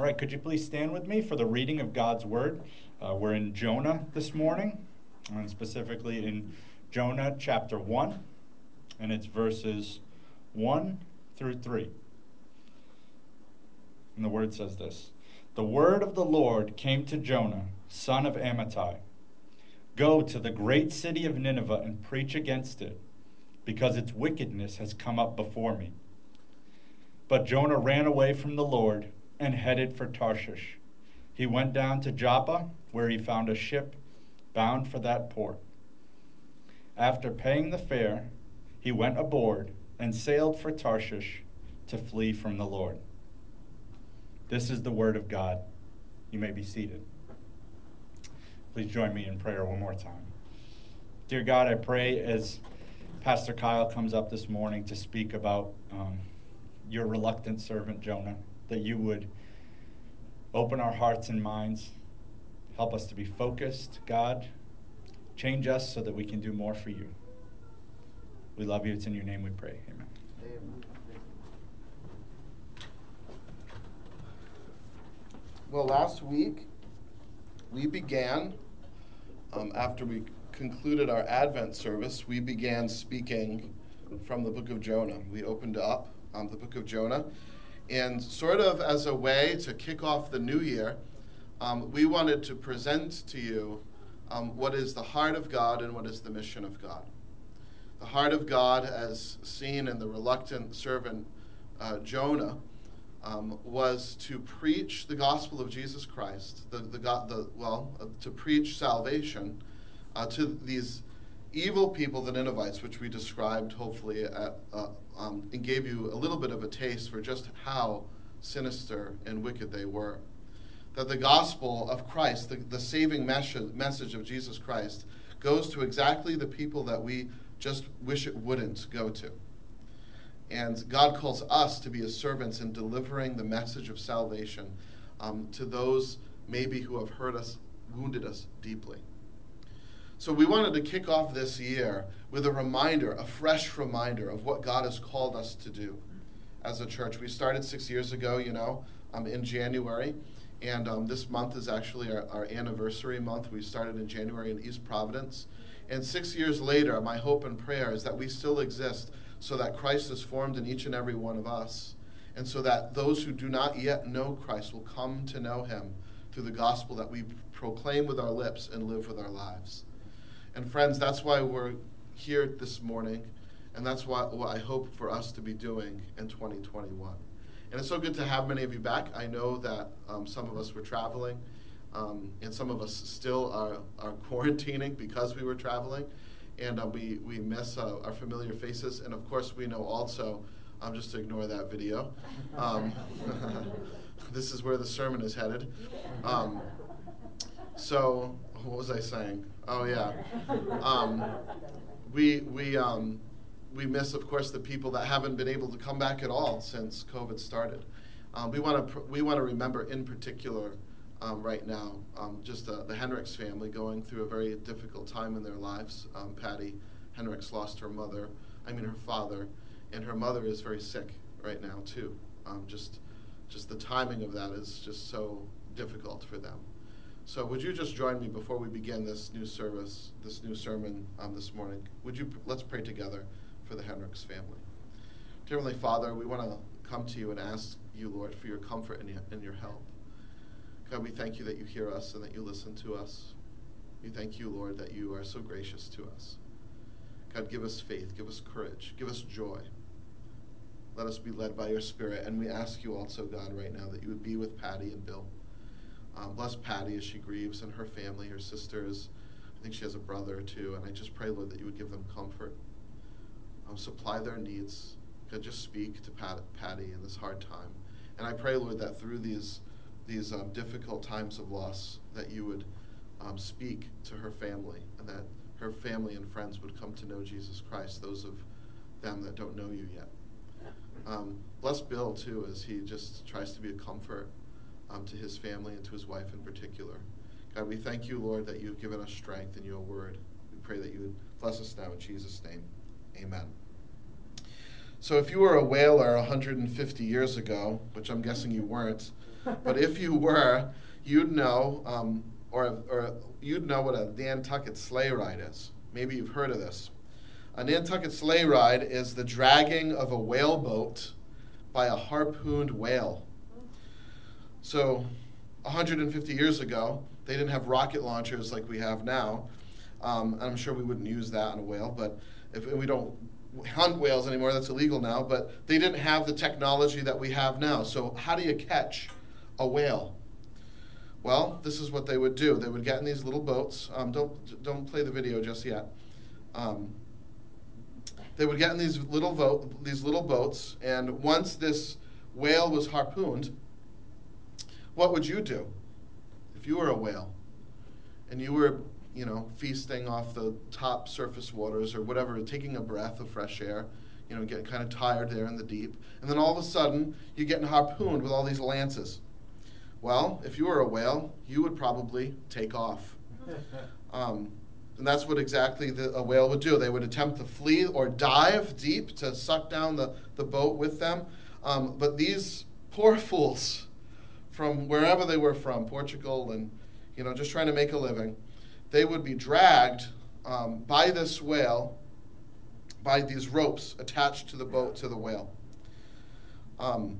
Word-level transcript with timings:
All 0.00 0.06
right, 0.06 0.16
could 0.16 0.32
you 0.32 0.38
please 0.38 0.64
stand 0.64 0.94
with 0.94 1.06
me 1.06 1.20
for 1.20 1.36
the 1.36 1.44
reading 1.44 1.78
of 1.78 1.92
God's 1.92 2.24
word? 2.24 2.62
Uh, 3.02 3.14
we're 3.14 3.34
in 3.34 3.52
Jonah 3.52 4.00
this 4.14 4.32
morning, 4.32 4.78
and 5.30 5.50
specifically 5.50 6.26
in 6.26 6.54
Jonah 6.90 7.36
chapter 7.38 7.78
1, 7.78 8.18
and 8.98 9.12
it's 9.12 9.26
verses 9.26 10.00
1 10.54 10.98
through 11.36 11.58
3. 11.58 11.90
And 14.16 14.24
the 14.24 14.30
word 14.30 14.54
says 14.54 14.74
this 14.78 15.10
The 15.54 15.64
word 15.64 16.02
of 16.02 16.14
the 16.14 16.24
Lord 16.24 16.78
came 16.78 17.04
to 17.04 17.18
Jonah, 17.18 17.66
son 17.90 18.24
of 18.24 18.36
Amittai 18.36 18.96
Go 19.96 20.22
to 20.22 20.38
the 20.38 20.48
great 20.48 20.94
city 20.94 21.26
of 21.26 21.36
Nineveh 21.36 21.82
and 21.84 22.02
preach 22.02 22.34
against 22.34 22.80
it, 22.80 22.98
because 23.66 23.98
its 23.98 24.14
wickedness 24.14 24.78
has 24.78 24.94
come 24.94 25.18
up 25.18 25.36
before 25.36 25.76
me. 25.76 25.92
But 27.28 27.44
Jonah 27.44 27.78
ran 27.78 28.06
away 28.06 28.32
from 28.32 28.56
the 28.56 28.64
Lord 28.64 29.04
and 29.40 29.54
headed 29.54 29.96
for 29.96 30.06
Tarshish. 30.06 30.78
He 31.32 31.46
went 31.46 31.72
down 31.72 32.02
to 32.02 32.12
Joppa, 32.12 32.68
where 32.92 33.08
he 33.08 33.16
found 33.16 33.48
a 33.48 33.54
ship 33.54 33.96
bound 34.52 34.86
for 34.86 34.98
that 34.98 35.30
port. 35.30 35.58
After 36.96 37.30
paying 37.30 37.70
the 37.70 37.78
fare, 37.78 38.28
he 38.78 38.92
went 38.92 39.18
aboard 39.18 39.72
and 39.98 40.14
sailed 40.14 40.60
for 40.60 40.70
Tarshish 40.70 41.42
to 41.88 41.96
flee 41.96 42.34
from 42.34 42.58
the 42.58 42.66
Lord. 42.66 42.98
This 44.48 44.68
is 44.68 44.82
the 44.82 44.90
word 44.90 45.16
of 45.16 45.28
God. 45.28 45.60
You 46.30 46.38
may 46.38 46.50
be 46.50 46.62
seated. 46.62 47.02
Please 48.74 48.92
join 48.92 49.14
me 49.14 49.26
in 49.26 49.38
prayer 49.38 49.64
one 49.64 49.80
more 49.80 49.94
time. 49.94 50.26
Dear 51.28 51.42
God, 51.42 51.66
I 51.66 51.74
pray 51.74 52.20
as 52.20 52.60
Pastor 53.20 53.52
Kyle 53.52 53.86
comes 53.86 54.12
up 54.12 54.30
this 54.30 54.48
morning 54.48 54.84
to 54.84 54.96
speak 54.96 55.32
about 55.32 55.72
um, 55.92 56.18
your 56.88 57.06
reluctant 57.06 57.60
servant 57.60 58.00
Jonah, 58.00 58.36
that 58.70 58.80
you 58.80 58.96
would 58.96 59.28
open 60.54 60.80
our 60.80 60.92
hearts 60.92 61.28
and 61.28 61.42
minds, 61.42 61.90
help 62.76 62.94
us 62.94 63.04
to 63.06 63.14
be 63.14 63.24
focused, 63.24 64.00
God. 64.06 64.48
Change 65.36 65.66
us 65.66 65.92
so 65.92 66.00
that 66.00 66.14
we 66.14 66.24
can 66.24 66.40
do 66.40 66.52
more 66.52 66.74
for 66.74 66.90
you. 66.90 67.08
We 68.56 68.64
love 68.64 68.86
you. 68.86 68.92
It's 68.92 69.06
in 69.06 69.14
your 69.14 69.24
name 69.24 69.42
we 69.42 69.50
pray. 69.50 69.80
Amen. 69.88 70.06
Well, 75.70 75.86
last 75.86 76.22
week 76.22 76.66
we 77.70 77.86
began, 77.86 78.54
um, 79.52 79.72
after 79.74 80.04
we 80.04 80.24
concluded 80.52 81.08
our 81.08 81.22
Advent 81.28 81.76
service, 81.76 82.26
we 82.26 82.40
began 82.40 82.88
speaking 82.88 83.72
from 84.26 84.42
the 84.42 84.50
book 84.50 84.68
of 84.70 84.80
Jonah. 84.80 85.20
We 85.30 85.44
opened 85.44 85.76
up 85.76 86.12
um, 86.34 86.50
the 86.50 86.56
book 86.56 86.76
of 86.76 86.84
Jonah. 86.84 87.24
And 87.90 88.22
sort 88.22 88.60
of 88.60 88.80
as 88.80 89.06
a 89.06 89.14
way 89.14 89.56
to 89.62 89.74
kick 89.74 90.04
off 90.04 90.30
the 90.30 90.38
new 90.38 90.60
year, 90.60 90.96
um, 91.60 91.90
we 91.90 92.06
wanted 92.06 92.42
to 92.44 92.54
present 92.54 93.26
to 93.26 93.40
you 93.40 93.82
um, 94.30 94.56
what 94.56 94.74
is 94.74 94.94
the 94.94 95.02
heart 95.02 95.34
of 95.34 95.50
God 95.50 95.82
and 95.82 95.92
what 95.92 96.06
is 96.06 96.20
the 96.20 96.30
mission 96.30 96.64
of 96.64 96.80
God. 96.80 97.02
The 97.98 98.06
heart 98.06 98.32
of 98.32 98.46
God, 98.46 98.84
as 98.84 99.38
seen 99.42 99.88
in 99.88 99.98
the 99.98 100.06
reluctant 100.06 100.74
servant 100.74 101.26
uh, 101.80 101.98
Jonah, 101.98 102.56
um, 103.24 103.58
was 103.64 104.14
to 104.20 104.38
preach 104.38 105.06
the 105.08 105.16
gospel 105.16 105.60
of 105.60 105.68
Jesus 105.68 106.06
Christ, 106.06 106.70
the, 106.70 106.78
the, 106.78 106.98
the 106.98 107.50
well, 107.56 107.90
uh, 108.00 108.06
to 108.20 108.30
preach 108.30 108.78
salvation 108.78 109.60
uh, 110.16 110.26
to 110.26 110.58
these 110.64 111.02
evil 111.52 111.88
people, 111.88 112.22
the 112.22 112.32
Ninevites, 112.32 112.82
which 112.82 113.00
we 113.00 113.08
described 113.08 113.72
hopefully 113.72 114.24
at, 114.24 114.56
uh, 114.72 114.88
um, 115.16 115.48
and 115.52 115.62
gave 115.62 115.86
you 115.86 116.12
a 116.12 116.16
little 116.16 116.36
bit 116.36 116.50
of 116.50 116.62
a 116.62 116.68
taste 116.68 117.10
for 117.10 117.20
just 117.20 117.48
how 117.64 118.04
sinister 118.40 119.14
and 119.26 119.42
wicked 119.42 119.72
they 119.72 119.84
were. 119.84 120.18
That 120.94 121.08
the 121.08 121.16
gospel 121.16 121.90
of 121.90 122.08
Christ, 122.08 122.48
the, 122.48 122.56
the 122.56 122.78
saving 122.78 123.26
message, 123.26 124.14
of 124.14 124.24
Jesus 124.24 124.58
Christ, 124.58 125.06
goes 125.38 125.70
to 125.70 125.82
exactly 125.82 126.36
the 126.36 126.46
people 126.46 126.84
that 126.84 127.02
we 127.02 127.28
just 127.58 127.84
wish 128.02 128.26
it 128.26 128.36
wouldn't 128.36 128.86
go 128.90 129.10
to. 129.10 129.30
And 130.50 130.84
God 130.88 131.16
calls 131.16 131.42
us 131.48 131.78
to 131.80 131.90
be 131.90 132.00
his 132.00 132.16
servants 132.16 132.60
in 132.60 132.72
delivering 132.72 133.36
the 133.36 133.44
message 133.44 133.88
of 133.88 134.00
salvation 134.00 134.66
um, 135.20 135.48
to 135.52 135.64
those 135.64 136.18
maybe 136.48 136.80
who 136.80 136.98
have 136.98 137.10
hurt 137.10 137.36
us, 137.36 137.58
wounded 137.94 138.24
us 138.24 138.46
deeply. 138.62 138.98
So 140.20 140.34
we 140.34 140.44
wanted 140.44 140.74
to 140.74 140.82
kick 140.82 141.08
off 141.08 141.32
this 141.32 141.58
year 141.58 142.04
with 142.30 142.44
a 142.44 142.52
reminder, 142.52 143.12
a 143.12 143.24
fresh 143.24 143.78
reminder 143.78 144.28
of 144.28 144.44
what 144.44 144.60
God 144.60 144.84
has 144.84 144.98
called 144.98 145.34
us 145.34 145.54
to 145.54 145.70
do 145.70 145.96
as 146.62 146.82
a 146.82 146.86
church. 146.86 147.18
We 147.18 147.26
started 147.26 147.64
six 147.64 147.88
years 147.88 148.12
ago, 148.12 148.36
you 148.36 148.52
know, 148.52 148.84
um, 149.14 149.26
in 149.26 149.42
January. 149.42 150.14
And 150.60 150.88
um, 150.88 151.06
this 151.06 151.30
month 151.30 151.56
is 151.56 151.70
actually 151.70 152.12
our, 152.12 152.28
our 152.28 152.44
anniversary 152.50 153.18
month. 153.18 153.50
We 153.50 153.62
started 153.62 153.96
in 153.96 154.06
January 154.06 154.50
in 154.50 154.60
East 154.60 154.84
Providence. 154.84 155.46
And 155.88 156.04
six 156.04 156.34
years 156.36 156.60
later, 156.60 157.00
my 157.00 157.16
hope 157.16 157.44
and 157.44 157.58
prayer 157.58 157.90
is 157.90 158.04
that 158.04 158.14
we 158.14 158.28
still 158.28 158.60
exist 158.60 159.12
so 159.38 159.56
that 159.56 159.74
Christ 159.74 160.10
is 160.10 160.22
formed 160.22 160.58
in 160.58 160.66
each 160.66 160.84
and 160.84 160.94
every 160.94 161.14
one 161.14 161.38
of 161.38 161.46
us, 161.46 161.94
and 162.36 162.46
so 162.46 162.60
that 162.60 162.92
those 162.92 163.24
who 163.24 163.32
do 163.32 163.48
not 163.48 163.78
yet 163.78 164.06
know 164.06 164.38
Christ 164.44 164.74
will 164.74 164.80
come 164.80 165.24
to 165.28 165.40
know 165.40 165.62
him 165.62 165.94
through 166.30 166.42
the 166.42 166.50
gospel 166.50 166.94
that 166.96 167.10
we 167.10 167.24
proclaim 167.52 168.06
with 168.06 168.20
our 168.20 168.30
lips 168.30 168.68
and 168.70 168.86
live 168.86 169.08
with 169.08 169.18
our 169.18 169.30
lives. 169.30 169.84
And 170.60 170.70
friends, 170.70 170.98
that's 170.98 171.24
why 171.24 171.40
we're 171.40 171.72
here 172.12 172.46
this 172.46 172.82
morning, 172.82 173.24
and 173.74 173.86
that's 173.86 174.06
what, 174.06 174.36
what 174.36 174.54
I 174.54 174.58
hope 174.58 174.94
for 174.94 175.10
us 175.10 175.32
to 175.32 175.40
be 175.40 175.54
doing 175.54 176.02
in 176.18 176.28
2021. 176.28 177.14
And 177.70 177.80
it's 177.80 177.88
so 177.88 177.98
good 177.98 178.12
to 178.16 178.26
have 178.26 178.46
many 178.46 178.62
of 178.62 178.74
you 178.74 178.78
back. 178.78 179.06
I 179.16 179.26
know 179.26 179.56
that 179.56 179.88
um, 180.06 180.26
some 180.26 180.50
of 180.50 180.58
us 180.58 180.74
were 180.74 180.82
traveling, 180.82 181.38
um, 181.94 182.30
and 182.42 182.52
some 182.52 182.68
of 182.68 182.82
us 182.82 182.94
still 182.94 183.50
are, 183.54 183.78
are 184.00 184.12
quarantining 184.30 184.98
because 184.98 185.34
we 185.34 185.44
were 185.44 185.54
traveling 185.54 186.04
and 186.58 186.78
uh, 186.78 186.86
we, 186.86 187.20
we 187.24 187.38
miss 187.38 187.78
uh, 187.78 187.98
our 188.04 188.12
familiar 188.12 188.52
faces. 188.52 189.00
And 189.00 189.14
of 189.14 189.26
course, 189.30 189.56
we 189.56 189.66
know 189.66 189.82
also, 189.82 190.44
um, 190.82 190.94
just 190.94 191.10
to 191.12 191.20
ignore 191.20 191.46
that 191.46 191.70
video, 191.70 192.12
um, 192.58 192.92
this 194.30 194.52
is 194.52 194.62
where 194.62 194.76
the 194.76 194.84
sermon 194.84 195.22
is 195.22 195.34
headed. 195.34 195.72
Um, 196.22 196.60
so, 197.76 198.38
what 198.64 198.78
was 198.78 198.90
I 198.90 199.00
saying? 199.00 199.44
Oh, 199.68 199.84
yeah. 199.84 200.12
Um, 200.82 201.24
we, 202.12 202.40
we, 202.40 202.76
um, 202.76 203.20
we 203.74 203.86
miss, 203.86 204.14
of 204.14 204.26
course, 204.26 204.50
the 204.50 204.58
people 204.58 204.90
that 204.92 205.06
haven't 205.06 205.36
been 205.36 205.48
able 205.48 205.68
to 205.68 205.78
come 205.78 205.98
back 205.98 206.22
at 206.22 206.30
all 206.30 206.60
since 206.60 207.04
COVID 207.12 207.38
started. 207.38 207.84
Um, 208.34 208.50
we 208.50 208.60
want 208.60 208.88
to 208.92 209.00
we 209.10 209.22
want 209.22 209.38
to 209.38 209.42
remember 209.42 209.84
in 209.84 210.04
particular 210.04 210.72
um, 211.20 211.42
right 211.42 211.66
now. 211.66 211.96
Um, 212.16 212.38
just 212.44 212.68
uh, 212.68 212.84
the 212.84 212.94
Henricks 212.94 213.36
family 213.36 213.70
going 213.70 214.02
through 214.02 214.22
a 214.22 214.28
very 214.28 214.54
difficult 214.54 215.08
time 215.08 215.36
in 215.36 215.42
their 215.42 215.54
lives. 215.54 216.06
Um, 216.14 216.34
Patty 216.40 216.74
Henricks 217.18 217.52
lost 217.52 217.80
her 217.80 217.88
mother, 217.88 218.28
I 218.66 218.72
mean 218.72 218.84
her 218.84 218.94
father, 219.04 219.48
and 219.92 220.04
her 220.04 220.14
mother 220.14 220.44
is 220.44 220.60
very 220.60 220.80
sick 220.80 221.08
right 221.42 221.60
now 221.60 221.82
too. 221.84 222.16
Just, 222.66 222.98
just 223.48 223.68
the 223.68 223.76
timing 223.76 224.24
of 224.24 224.32
that 224.32 224.50
is 224.50 224.80
just 224.84 225.08
so 225.08 225.40
difficult 225.76 226.24
for 226.24 226.36
them. 226.36 226.58
So 227.30 227.46
would 227.46 227.62
you 227.62 227.72
just 227.72 227.94
join 227.94 228.18
me 228.18 228.26
before 228.26 228.56
we 228.56 228.66
begin 228.66 229.04
this 229.04 229.30
new 229.32 229.46
service, 229.46 230.10
this 230.24 230.42
new 230.42 230.56
sermon 230.56 231.06
um, 231.20 231.32
this 231.32 231.54
morning? 231.54 231.86
Would 232.02 232.18
you 232.18 232.28
let's 232.44 232.64
pray 232.64 232.82
together 232.82 233.24
for 233.68 233.76
the 233.76 233.84
Henricks 233.84 234.26
family. 234.26 234.58
Dear 235.46 235.58
Heavenly 235.58 235.78
Father, 235.78 236.12
we 236.12 236.26
want 236.26 236.42
to 236.42 236.58
come 236.82 237.06
to 237.06 237.20
you 237.20 237.30
and 237.30 237.38
ask 237.38 237.78
you, 237.94 238.08
Lord, 238.08 238.34
for 238.34 238.48
your 238.48 238.56
comfort 238.56 238.98
and 238.98 239.08
your, 239.08 239.20
and 239.30 239.44
your 239.44 239.52
help. 239.52 239.80
God, 240.90 241.04
we 241.04 241.10
thank 241.10 241.38
you 241.38 241.44
that 241.44 241.56
you 241.56 241.64
hear 241.64 241.88
us 241.92 242.14
and 242.14 242.24
that 242.24 242.34
you 242.34 242.42
listen 242.42 242.74
to 242.74 242.96
us. 242.96 243.34
We 244.02 244.08
thank 244.08 244.40
you, 244.40 244.50
Lord, 244.50 244.76
that 244.78 244.92
you 244.92 245.14
are 245.14 245.22
so 245.22 245.38
gracious 245.38 245.88
to 245.90 246.08
us. 246.12 246.36
God, 247.32 247.48
give 247.48 247.62
us 247.62 247.80
faith, 247.80 248.16
give 248.16 248.26
us 248.26 248.42
courage, 248.52 248.96
give 248.98 249.08
us 249.08 249.20
joy. 249.20 249.60
Let 250.96 251.06
us 251.06 251.18
be 251.18 251.30
led 251.30 251.56
by 251.56 251.68
your 251.68 251.80
Spirit. 251.80 252.26
And 252.26 252.40
we 252.40 252.48
ask 252.48 252.82
you 252.82 252.96
also, 252.96 253.24
God, 253.24 253.52
right 253.52 253.72
now, 253.72 253.88
that 253.88 254.02
you 254.02 254.08
would 254.08 254.24
be 254.24 254.34
with 254.34 254.58
Patty 254.58 254.90
and 254.90 255.06
Bill. 255.06 255.24
Um, 256.20 256.34
bless 256.34 256.54
Patty 256.54 256.96
as 256.96 257.04
she 257.04 257.18
grieves 257.18 257.62
and 257.62 257.72
her 257.72 257.86
family, 257.86 258.28
her 258.28 258.38
sisters. 258.38 259.08
I 259.58 259.62
think 259.62 259.74
she 259.74 259.84
has 259.84 259.94
a 259.94 259.98
brother 259.98 260.42
too. 260.42 260.74
And 260.74 260.84
I 260.86 260.90
just 260.90 261.14
pray, 261.14 261.28
Lord, 261.28 261.50
that 261.50 261.58
you 261.58 261.64
would 261.64 261.78
give 261.78 261.90
them 261.90 262.04
comfort, 262.14 262.54
um, 263.68 263.76
supply 263.76 264.18
their 264.18 264.36
needs. 264.36 264.96
God, 265.30 265.42
just 265.42 265.62
speak 265.62 266.02
to 266.02 266.10
Pat, 266.10 266.40
Patty 266.60 266.92
in 266.92 267.02
this 267.02 267.16
hard 267.16 267.40
time. 267.40 267.70
And 268.18 268.26
I 268.26 268.34
pray, 268.34 268.56
Lord, 268.56 268.78
that 268.78 269.00
through 269.00 269.18
these 269.18 269.60
these 270.06 270.32
um, 270.32 270.52
difficult 270.52 271.02
times 271.02 271.38
of 271.38 271.50
loss, 271.50 272.00
that 272.14 272.30
you 272.30 272.44
would 272.44 272.64
um, 273.20 273.38
speak 273.38 273.86
to 274.04 274.14
her 274.14 274.32
family 274.32 274.80
and 274.98 275.08
that 275.08 275.22
her 275.56 275.70
family 275.70 276.16
and 276.16 276.30
friends 276.32 276.60
would 276.60 276.78
come 276.78 276.92
to 276.94 277.06
know 277.06 277.22
Jesus 277.22 277.62
Christ, 277.70 278.02
those 278.02 278.24
of 278.24 278.34
them 279.02 279.22
that 279.22 279.36
don't 279.36 279.56
know 279.56 279.70
you 279.70 279.88
yet. 279.94 280.08
Um, 281.06 281.38
bless 281.60 281.80
Bill, 281.80 282.12
too, 282.12 282.46
as 282.50 282.62
he 282.62 282.80
just 282.80 283.24
tries 283.26 283.52
to 283.52 283.60
be 283.60 283.70
a 283.70 283.74
comfort 283.74 284.30
um, 284.92 285.04
to 285.06 285.16
his 285.16 285.36
family 285.36 285.74
and 285.74 285.84
to 285.84 285.92
his 285.92 286.06
wife 286.06 286.32
in 286.32 286.40
particular. 286.40 286.98
God, 287.54 287.66
we 287.66 287.76
thank 287.76 288.08
you, 288.08 288.18
Lord, 288.18 288.46
that 288.46 288.60
you've 288.60 288.80
given 288.80 289.00
us 289.00 289.10
strength 289.10 289.56
in 289.56 289.64
your 289.64 289.80
word. 289.80 290.18
We 290.52 290.58
pray 290.62 290.78
that 290.78 290.92
you 290.92 291.00
would 291.00 291.16
bless 291.40 291.60
us 291.60 291.74
now 291.76 291.92
in 291.92 291.98
Jesus' 291.98 292.40
name. 292.44 292.62
Amen. 293.16 293.46
So 295.00 295.16
if 295.16 295.30
you 295.30 295.40
were 295.40 295.54
a 295.54 295.64
whaler 295.64 296.16
150 296.16 297.04
years 297.04 297.36
ago, 297.36 297.80
which 297.94 298.10
I'm 298.10 298.22
guessing 298.22 298.50
you 298.50 298.62
weren't, 298.62 299.10
but 299.64 299.78
if 299.78 299.98
you 299.98 300.14
were, 300.14 300.70
you'd 301.04 301.32
know, 301.32 301.82
um, 301.86 302.22
or, 302.52 302.82
or 302.90 303.14
you'd 303.40 303.66
know 303.66 303.80
what 303.80 303.94
a 303.94 304.12
Nantucket 304.20 304.76
sleigh 304.76 305.10
ride 305.10 305.40
is. 305.40 305.70
Maybe 305.92 306.16
you've 306.16 306.28
heard 306.28 306.50
of 306.50 306.58
this. 306.58 306.90
A 307.56 307.64
Nantucket 307.64 308.12
sleigh 308.12 308.44
ride 308.44 308.82
is 308.82 309.14
the 309.14 309.24
dragging 309.24 309.94
of 309.94 310.12
a 310.12 310.18
whaleboat 310.18 311.12
by 311.72 311.86
a 311.86 311.96
harpooned 311.96 312.70
whale. 312.70 313.26
So, 314.62 315.04
150 315.62 316.32
years 316.32 316.60
ago, 316.60 317.02
they 317.24 317.34
didn't 317.34 317.50
have 317.50 317.66
rocket 317.66 318.02
launchers 318.02 318.52
like 318.52 318.68
we 318.68 318.78
have 318.78 319.04
now. 319.04 319.48
Um, 320.02 320.38
I'm 320.40 320.56
sure 320.56 320.74
we 320.74 320.82
wouldn't 320.82 321.06
use 321.06 321.30
that 321.30 321.52
on 321.52 321.58
a 321.58 321.62
whale, 321.62 321.94
but 321.96 322.18
if 322.52 322.66
we 322.66 322.86
don't 322.86 323.14
hunt 323.66 323.98
whales 323.98 324.26
anymore, 324.26 324.52
that's 324.52 324.68
illegal 324.68 325.00
now. 325.00 325.22
But 325.22 325.66
they 325.66 325.78
didn't 325.78 325.98
have 325.98 326.26
the 326.26 326.32
technology 326.32 327.00
that 327.00 327.18
we 327.18 327.30
have 327.32 327.58
now. 327.58 327.82
So, 327.82 328.14
how 328.14 328.34
do 328.36 328.42
you 328.42 328.54
catch 328.54 329.08
a 329.58 329.66
whale? 329.66 330.16
Well, 331.22 331.60
this 331.62 331.80
is 331.80 331.90
what 331.90 332.06
they 332.06 332.16
would 332.16 332.34
do. 332.34 332.56
They 332.56 332.68
would 332.68 332.84
get 332.84 332.98
in 332.98 333.04
these 333.04 333.24
little 333.24 333.40
boats. 333.40 333.90
Um, 333.94 334.12
don't 334.12 334.62
don't 334.62 334.86
play 334.86 335.02
the 335.02 335.10
video 335.10 335.42
just 335.42 335.64
yet. 335.64 335.86
Um, 336.54 336.94
they 338.36 338.46
would 338.46 338.58
get 338.58 338.70
in 338.70 338.78
these 338.78 338.98
little 338.98 339.34
vo- 339.34 339.70
these 339.82 340.02
little 340.02 340.22
boats, 340.22 340.76
and 340.82 341.22
once 341.22 341.56
this 341.56 341.98
whale 342.34 342.70
was 342.70 342.86
harpooned, 342.86 343.54
what 345.00 345.14
would 345.14 345.26
you 345.26 345.40
do 345.40 345.66
if 346.54 346.66
you 346.66 346.76
were 346.76 346.90
a 346.90 346.94
whale 346.94 347.32
and 348.30 348.38
you 348.38 348.52
were, 348.52 348.82
you 349.14 349.24
know, 349.24 349.48
feasting 349.56 350.06
off 350.06 350.34
the 350.34 350.54
top 350.70 351.08
surface 351.08 351.54
waters 351.54 351.94
or 351.94 352.02
whatever, 352.02 352.38
taking 352.42 352.76
a 352.76 352.80
breath 352.82 353.18
of 353.18 353.30
fresh 353.30 353.62
air, 353.62 353.86
you 354.28 354.36
know, 354.36 354.44
getting 354.44 354.66
kind 354.66 354.82
of 354.82 354.90
tired 354.90 355.30
there 355.30 355.46
in 355.46 355.56
the 355.56 355.62
deep, 355.62 355.94
and 356.20 356.30
then 356.30 356.36
all 356.36 356.52
of 356.52 356.62
a 356.62 356.62
sudden 356.62 357.16
you're 357.34 357.46
getting 357.46 357.66
harpooned 357.66 358.22
with 358.22 358.30
all 358.30 358.44
these 358.44 358.60
lances. 358.60 359.20
Well, 360.02 360.42
if 360.44 360.58
you 360.58 360.66
were 360.66 360.80
a 360.80 360.86
whale, 360.86 361.32
you 361.48 361.62
would 361.62 361.76
probably 361.78 362.34
take 362.50 362.74
off. 362.74 363.00
Um, 364.12 364.50
and 364.98 365.06
that's 365.06 365.24
what 365.28 365.38
exactly 365.38 365.92
the, 365.92 366.12
a 366.14 366.22
whale 366.22 366.48
would 366.48 366.58
do. 366.58 366.76
They 366.76 366.90
would 366.90 367.04
attempt 367.04 367.38
to 367.38 367.44
flee 367.44 367.86
or 367.86 368.08
dive 368.08 368.76
deep 368.76 369.14
to 369.18 369.36
suck 369.36 369.70
down 369.70 369.94
the, 369.94 370.16
the 370.34 370.42
boat 370.42 370.78
with 370.78 370.98
them. 370.98 371.26
Um, 371.62 371.94
but 371.96 372.18
these 372.18 372.64
poor 372.90 373.16
fools, 373.16 373.86
from 374.60 374.88
wherever 374.88 375.24
they 375.24 375.38
were 375.38 375.54
from, 375.54 375.86
Portugal 375.86 376.52
and, 376.52 376.70
you 377.16 377.24
know, 377.24 377.32
just 377.32 377.50
trying 377.50 377.64
to 377.64 377.72
make 377.72 377.94
a 377.94 377.96
living, 377.96 378.36
they 378.90 379.06
would 379.06 379.24
be 379.24 379.32
dragged 379.32 380.02
um, 380.44 380.80
by 380.80 381.10
this 381.10 381.40
whale, 381.40 381.96
by 383.02 383.22
these 383.22 383.48
ropes 383.48 383.96
attached 383.98 384.50
to 384.50 384.56
the 384.56 384.64
boat 384.66 384.94
to 384.96 385.08
the 385.08 385.16
whale. 385.16 385.50
Um, 386.78 387.18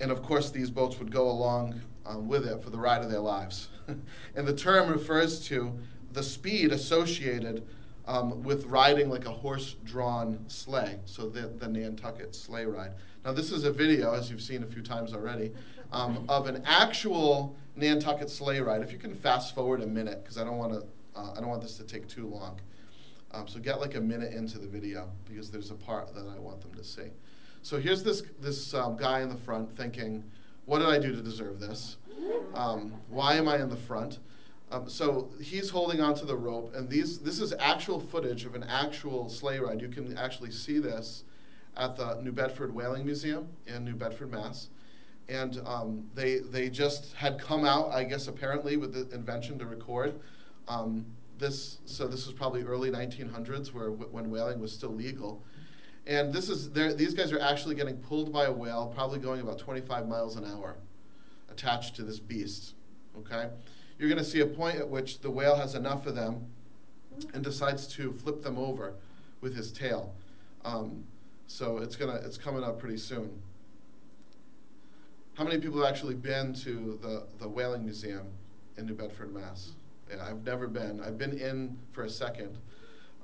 and 0.00 0.10
of 0.10 0.22
course, 0.22 0.50
these 0.50 0.70
boats 0.70 0.98
would 0.98 1.12
go 1.12 1.28
along 1.28 1.78
um, 2.06 2.26
with 2.26 2.46
it 2.46 2.62
for 2.62 2.70
the 2.70 2.78
ride 2.78 3.02
of 3.02 3.10
their 3.10 3.20
lives. 3.20 3.68
and 4.34 4.48
the 4.48 4.56
term 4.56 4.90
refers 4.90 5.46
to 5.48 5.70
the 6.14 6.22
speed 6.22 6.72
associated 6.72 7.66
um, 8.06 8.42
with 8.42 8.64
riding 8.64 9.10
like 9.10 9.26
a 9.26 9.30
horse 9.30 9.76
drawn 9.84 10.42
sleigh, 10.48 10.98
so 11.04 11.28
the, 11.28 11.48
the 11.48 11.68
Nantucket 11.68 12.34
sleigh 12.34 12.64
ride. 12.64 12.92
Now, 13.28 13.34
this 13.34 13.52
is 13.52 13.64
a 13.64 13.70
video, 13.70 14.14
as 14.14 14.30
you've 14.30 14.40
seen 14.40 14.62
a 14.62 14.66
few 14.66 14.80
times 14.80 15.12
already, 15.12 15.52
um, 15.92 16.24
of 16.30 16.46
an 16.46 16.62
actual 16.64 17.54
Nantucket 17.76 18.30
sleigh 18.30 18.58
ride. 18.60 18.80
If 18.80 18.90
you 18.90 18.96
can 18.96 19.14
fast 19.14 19.54
forward 19.54 19.82
a 19.82 19.86
minute, 19.86 20.22
because 20.24 20.38
I 20.38 20.44
don't 20.44 20.56
want 20.56 20.72
to, 20.72 20.86
uh, 21.14 21.34
I 21.36 21.40
don't 21.40 21.50
want 21.50 21.60
this 21.60 21.76
to 21.76 21.84
take 21.84 22.08
too 22.08 22.26
long. 22.26 22.58
Um, 23.32 23.46
so 23.46 23.60
get 23.60 23.80
like 23.80 23.96
a 23.96 24.00
minute 24.00 24.32
into 24.32 24.56
the 24.56 24.66
video 24.66 25.10
because 25.28 25.50
there's 25.50 25.70
a 25.70 25.74
part 25.74 26.14
that 26.14 26.26
I 26.26 26.38
want 26.38 26.62
them 26.62 26.72
to 26.72 26.82
see. 26.82 27.08
So 27.60 27.78
here's 27.78 28.02
this 28.02 28.22
this 28.40 28.72
um, 28.72 28.96
guy 28.96 29.20
in 29.20 29.28
the 29.28 29.36
front 29.36 29.76
thinking, 29.76 30.24
what 30.64 30.78
did 30.78 30.88
I 30.88 30.98
do 30.98 31.14
to 31.14 31.20
deserve 31.20 31.60
this? 31.60 31.98
Um, 32.54 32.94
why 33.10 33.34
am 33.34 33.46
I 33.46 33.60
in 33.60 33.68
the 33.68 33.76
front? 33.76 34.20
Um, 34.70 34.88
so 34.88 35.28
he's 35.38 35.68
holding 35.68 36.00
onto 36.00 36.24
the 36.24 36.34
rope, 36.34 36.74
and 36.74 36.88
these 36.88 37.18
this 37.18 37.40
is 37.40 37.52
actual 37.58 38.00
footage 38.00 38.46
of 38.46 38.54
an 38.54 38.64
actual 38.64 39.28
sleigh 39.28 39.58
ride. 39.58 39.82
You 39.82 39.88
can 39.88 40.16
actually 40.16 40.50
see 40.50 40.78
this 40.78 41.24
at 41.78 41.96
the 41.96 42.20
New 42.22 42.32
Bedford 42.32 42.74
Whaling 42.74 43.04
Museum 43.04 43.48
in 43.66 43.84
New 43.84 43.94
Bedford, 43.94 44.30
Mass. 44.32 44.68
And 45.28 45.60
um, 45.66 46.08
they 46.14 46.38
they 46.38 46.68
just 46.68 47.14
had 47.14 47.38
come 47.38 47.64
out, 47.64 47.90
I 47.90 48.04
guess, 48.04 48.28
apparently 48.28 48.76
with 48.76 48.94
the 48.94 49.14
invention 49.14 49.58
to 49.58 49.66
record. 49.66 50.14
Um, 50.66 51.04
this 51.38 51.78
so 51.84 52.08
this 52.08 52.26
was 52.26 52.34
probably 52.34 52.62
early 52.62 52.90
1900s, 52.90 53.72
where 53.72 53.90
when 53.90 54.30
whaling 54.30 54.60
was 54.60 54.72
still 54.72 54.92
legal. 54.92 55.42
And 56.06 56.32
this 56.32 56.48
is 56.48 56.72
these 56.72 57.12
guys 57.12 57.32
are 57.32 57.40
actually 57.40 57.74
getting 57.74 57.96
pulled 57.98 58.32
by 58.32 58.46
a 58.46 58.52
whale, 58.52 58.90
probably 58.94 59.18
going 59.18 59.42
about 59.42 59.58
25 59.58 60.08
miles 60.08 60.36
an 60.36 60.44
hour, 60.46 60.76
attached 61.50 61.94
to 61.96 62.02
this 62.02 62.18
beast. 62.18 62.74
Okay, 63.18 63.50
you're 63.98 64.08
going 64.08 64.22
to 64.22 64.28
see 64.28 64.40
a 64.40 64.46
point 64.46 64.78
at 64.78 64.88
which 64.88 65.20
the 65.20 65.30
whale 65.30 65.56
has 65.56 65.74
enough 65.74 66.06
of 66.06 66.14
them 66.14 66.46
and 67.34 67.44
decides 67.44 67.86
to 67.88 68.12
flip 68.12 68.42
them 68.42 68.56
over 68.56 68.94
with 69.42 69.54
his 69.54 69.70
tail. 69.72 70.14
Um, 70.64 71.04
so 71.48 71.78
it's 71.78 71.96
gonna 71.96 72.20
it's 72.24 72.38
coming 72.38 72.62
up 72.62 72.78
pretty 72.78 72.98
soon. 72.98 73.42
How 75.34 75.44
many 75.44 75.58
people 75.58 75.80
have 75.82 75.88
actually 75.88 76.14
been 76.14 76.52
to 76.54 76.98
the, 77.00 77.24
the 77.38 77.48
Whaling 77.48 77.84
Museum 77.84 78.26
in 78.76 78.86
New 78.86 78.94
Bedford, 78.94 79.32
Mass? 79.32 79.72
Yeah, 80.10 80.24
I've 80.24 80.44
never 80.44 80.68
been. 80.68 81.00
I've 81.00 81.16
been 81.16 81.38
in 81.38 81.78
for 81.92 82.04
a 82.04 82.10
second. 82.10 82.58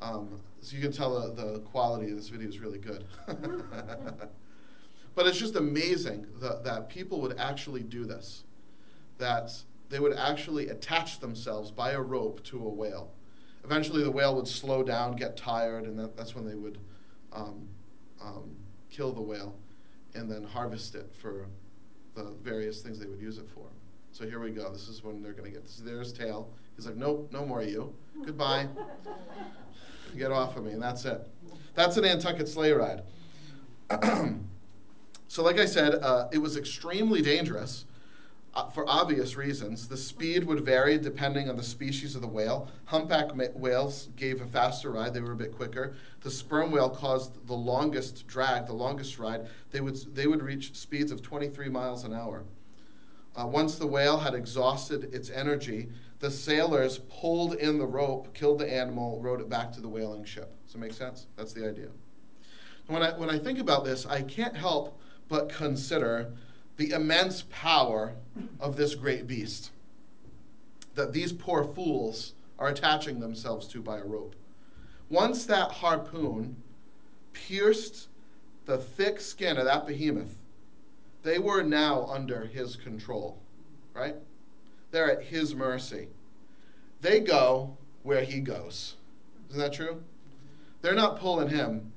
Um, 0.01 0.41
so 0.61 0.77
you 0.77 0.83
can 0.83 0.93
tell 0.93 1.21
the, 1.21 1.35
the 1.35 1.59
quality 1.61 2.11
of 2.11 2.17
this 2.17 2.29
video 2.29 2.49
is 2.49 2.61
really 2.61 2.79
good. 2.79 3.05
but 5.15 5.27
it's 5.27 5.39
just 5.39 5.57
amazing 5.57 6.27
that, 6.41 6.63
that 6.65 6.89
people 6.89 7.21
would 7.21 7.37
actually 7.39 7.83
do 7.83 8.05
this. 8.05 8.45
That 9.19 9.51
they 9.91 9.99
would 9.99 10.17
actually 10.17 10.69
attach 10.69 11.21
themselves 11.21 11.71
by 11.71 11.93
a 11.93 12.01
rope 12.01 12.43
to 12.45 12.59
a 12.59 12.69
whale. 12.69 13.11
Eventually, 13.65 14.05
the 14.05 14.11
whale 14.11 14.37
would 14.37 14.49
slow 14.49 14.83
down, 14.83 15.17
get 15.17 15.37
tired, 15.37 15.85
and 15.85 15.99
that, 15.99 16.17
that's 16.17 16.35
when 16.35 16.47
they 16.47 16.55
would 16.55 16.79
um, 17.33 17.67
um, 18.23 18.57
kill 18.91 19.13
the 19.13 19.21
whale 19.21 19.55
and 20.15 20.31
then 20.31 20.45
harvest 20.45 20.95
it 20.95 21.13
for 21.21 21.47
the 22.15 22.35
various 22.43 22.81
things 22.81 22.99
they 22.99 23.07
would 23.07 23.21
use 23.21 23.39
it 23.39 23.49
for. 23.53 23.67
So 24.13 24.25
here 24.25 24.39
we 24.39 24.51
go. 24.51 24.73
This 24.73 24.89
is 24.89 25.03
when 25.03 25.23
they're 25.23 25.33
going 25.33 25.47
to 25.47 25.51
get 25.51 25.65
this. 25.65 25.83
There's 25.85 26.13
tail. 26.13 26.49
He's 26.77 26.87
like, 26.87 26.97
nope, 26.97 27.29
no 27.33 27.45
more 27.45 27.63
of 27.63 27.69
you. 27.69 27.93
Goodbye. 28.25 28.69
Get 30.17 30.31
off 30.31 30.57
of 30.57 30.65
me, 30.65 30.71
and 30.71 30.83
that's 30.83 31.05
it. 31.05 31.27
That's 31.75 31.97
a 31.97 32.01
Nantucket 32.01 32.49
sleigh 32.49 32.71
ride. 32.71 33.03
so, 35.29 35.43
like 35.43 35.59
I 35.59 35.67
said, 35.67 35.97
uh, 35.97 36.29
it 36.33 36.39
was 36.39 36.57
extremely 36.57 37.21
dangerous 37.21 37.87
for 38.73 38.89
obvious 38.89 39.37
reasons. 39.37 39.89
The 39.89 39.97
speed 39.97 40.45
would 40.45 40.65
vary 40.65 40.97
depending 40.99 41.49
on 41.49 41.57
the 41.57 41.63
species 41.63 42.15
of 42.15 42.23
the 42.23 42.29
whale. 42.29 42.69
Humpback 42.85 43.33
whales 43.55 44.09
gave 44.17 44.41
a 44.41 44.47
faster 44.47 44.93
ride, 44.93 45.13
they 45.13 45.21
were 45.21 45.33
a 45.33 45.37
bit 45.37 45.55
quicker. 45.57 45.95
The 46.21 46.31
sperm 46.31 46.71
whale 46.71 46.91
caused 46.91 47.47
the 47.47 47.55
longest 47.55 48.27
drag, 48.27 48.67
the 48.67 48.73
longest 48.73 49.19
ride. 49.19 49.49
They 49.71 49.81
would, 49.81 49.97
they 50.15 50.27
would 50.27 50.43
reach 50.43 50.75
speeds 50.77 51.11
of 51.11 51.23
23 51.23 51.69
miles 51.69 52.05
an 52.05 52.13
hour. 52.13 52.45
Uh, 53.37 53.47
once 53.47 53.77
the 53.77 53.87
whale 53.87 54.19
had 54.19 54.35
exhausted 54.35 55.13
its 55.13 55.31
energy, 55.31 55.89
the 56.21 56.31
sailors 56.31 56.99
pulled 57.11 57.55
in 57.55 57.79
the 57.79 57.87
rope, 57.87 58.33
killed 58.35 58.61
the 58.61 58.73
animal, 58.73 59.21
rowed 59.21 59.41
it 59.41 59.49
back 59.49 59.73
to 59.73 59.81
the 59.81 59.89
whaling 59.89 60.25
ship. 60.25 60.55
Does 60.65 60.75
that 60.75 60.79
make 60.79 60.93
sense? 60.93 61.27
That's 61.37 61.53
the 61.53 61.69
idea. 61.69 61.89
When 62.87 63.03
I, 63.03 63.19
when 63.19 63.31
I 63.31 63.39
think 63.39 63.59
about 63.59 63.85
this, 63.85 64.07
I 64.07 64.23
can't 64.23 64.57
help 64.57 65.01
but 65.29 65.49
consider 65.49 66.33
the 66.77 66.91
immense 66.91 67.45
power 67.51 68.15
of 68.61 68.77
this 68.77 68.95
great 68.95 69.27
beast 69.27 69.71
that 70.95 71.13
these 71.13 71.33
poor 71.33 71.65
fools 71.65 72.33
are 72.59 72.69
attaching 72.69 73.19
themselves 73.19 73.67
to 73.69 73.81
by 73.81 73.99
a 73.99 74.05
rope. 74.05 74.35
Once 75.11 75.45
that 75.47 75.71
harpoon 75.71 76.57
pierced 77.33 78.09
the 78.67 78.79
thick 78.79 79.21
skin 79.21 79.57
of 79.59 79.65
that 79.65 79.87
behemoth, 79.87 80.35
they 81.23 81.39
were 81.39 81.63
now 81.63 82.07
under 82.07 82.45
his 82.45 82.77
control, 82.77 83.39
right? 83.93 84.15
They're 84.91 85.19
at 85.19 85.25
his 85.25 85.55
mercy. 85.55 86.09
They 87.01 87.21
go 87.21 87.77
where 88.03 88.23
he 88.23 88.41
goes. 88.41 88.97
Isn't 89.49 89.61
that 89.61 89.73
true? 89.73 90.03
They're 90.81 90.95
not 90.95 91.19
pulling 91.19 91.49
him, 91.49 91.93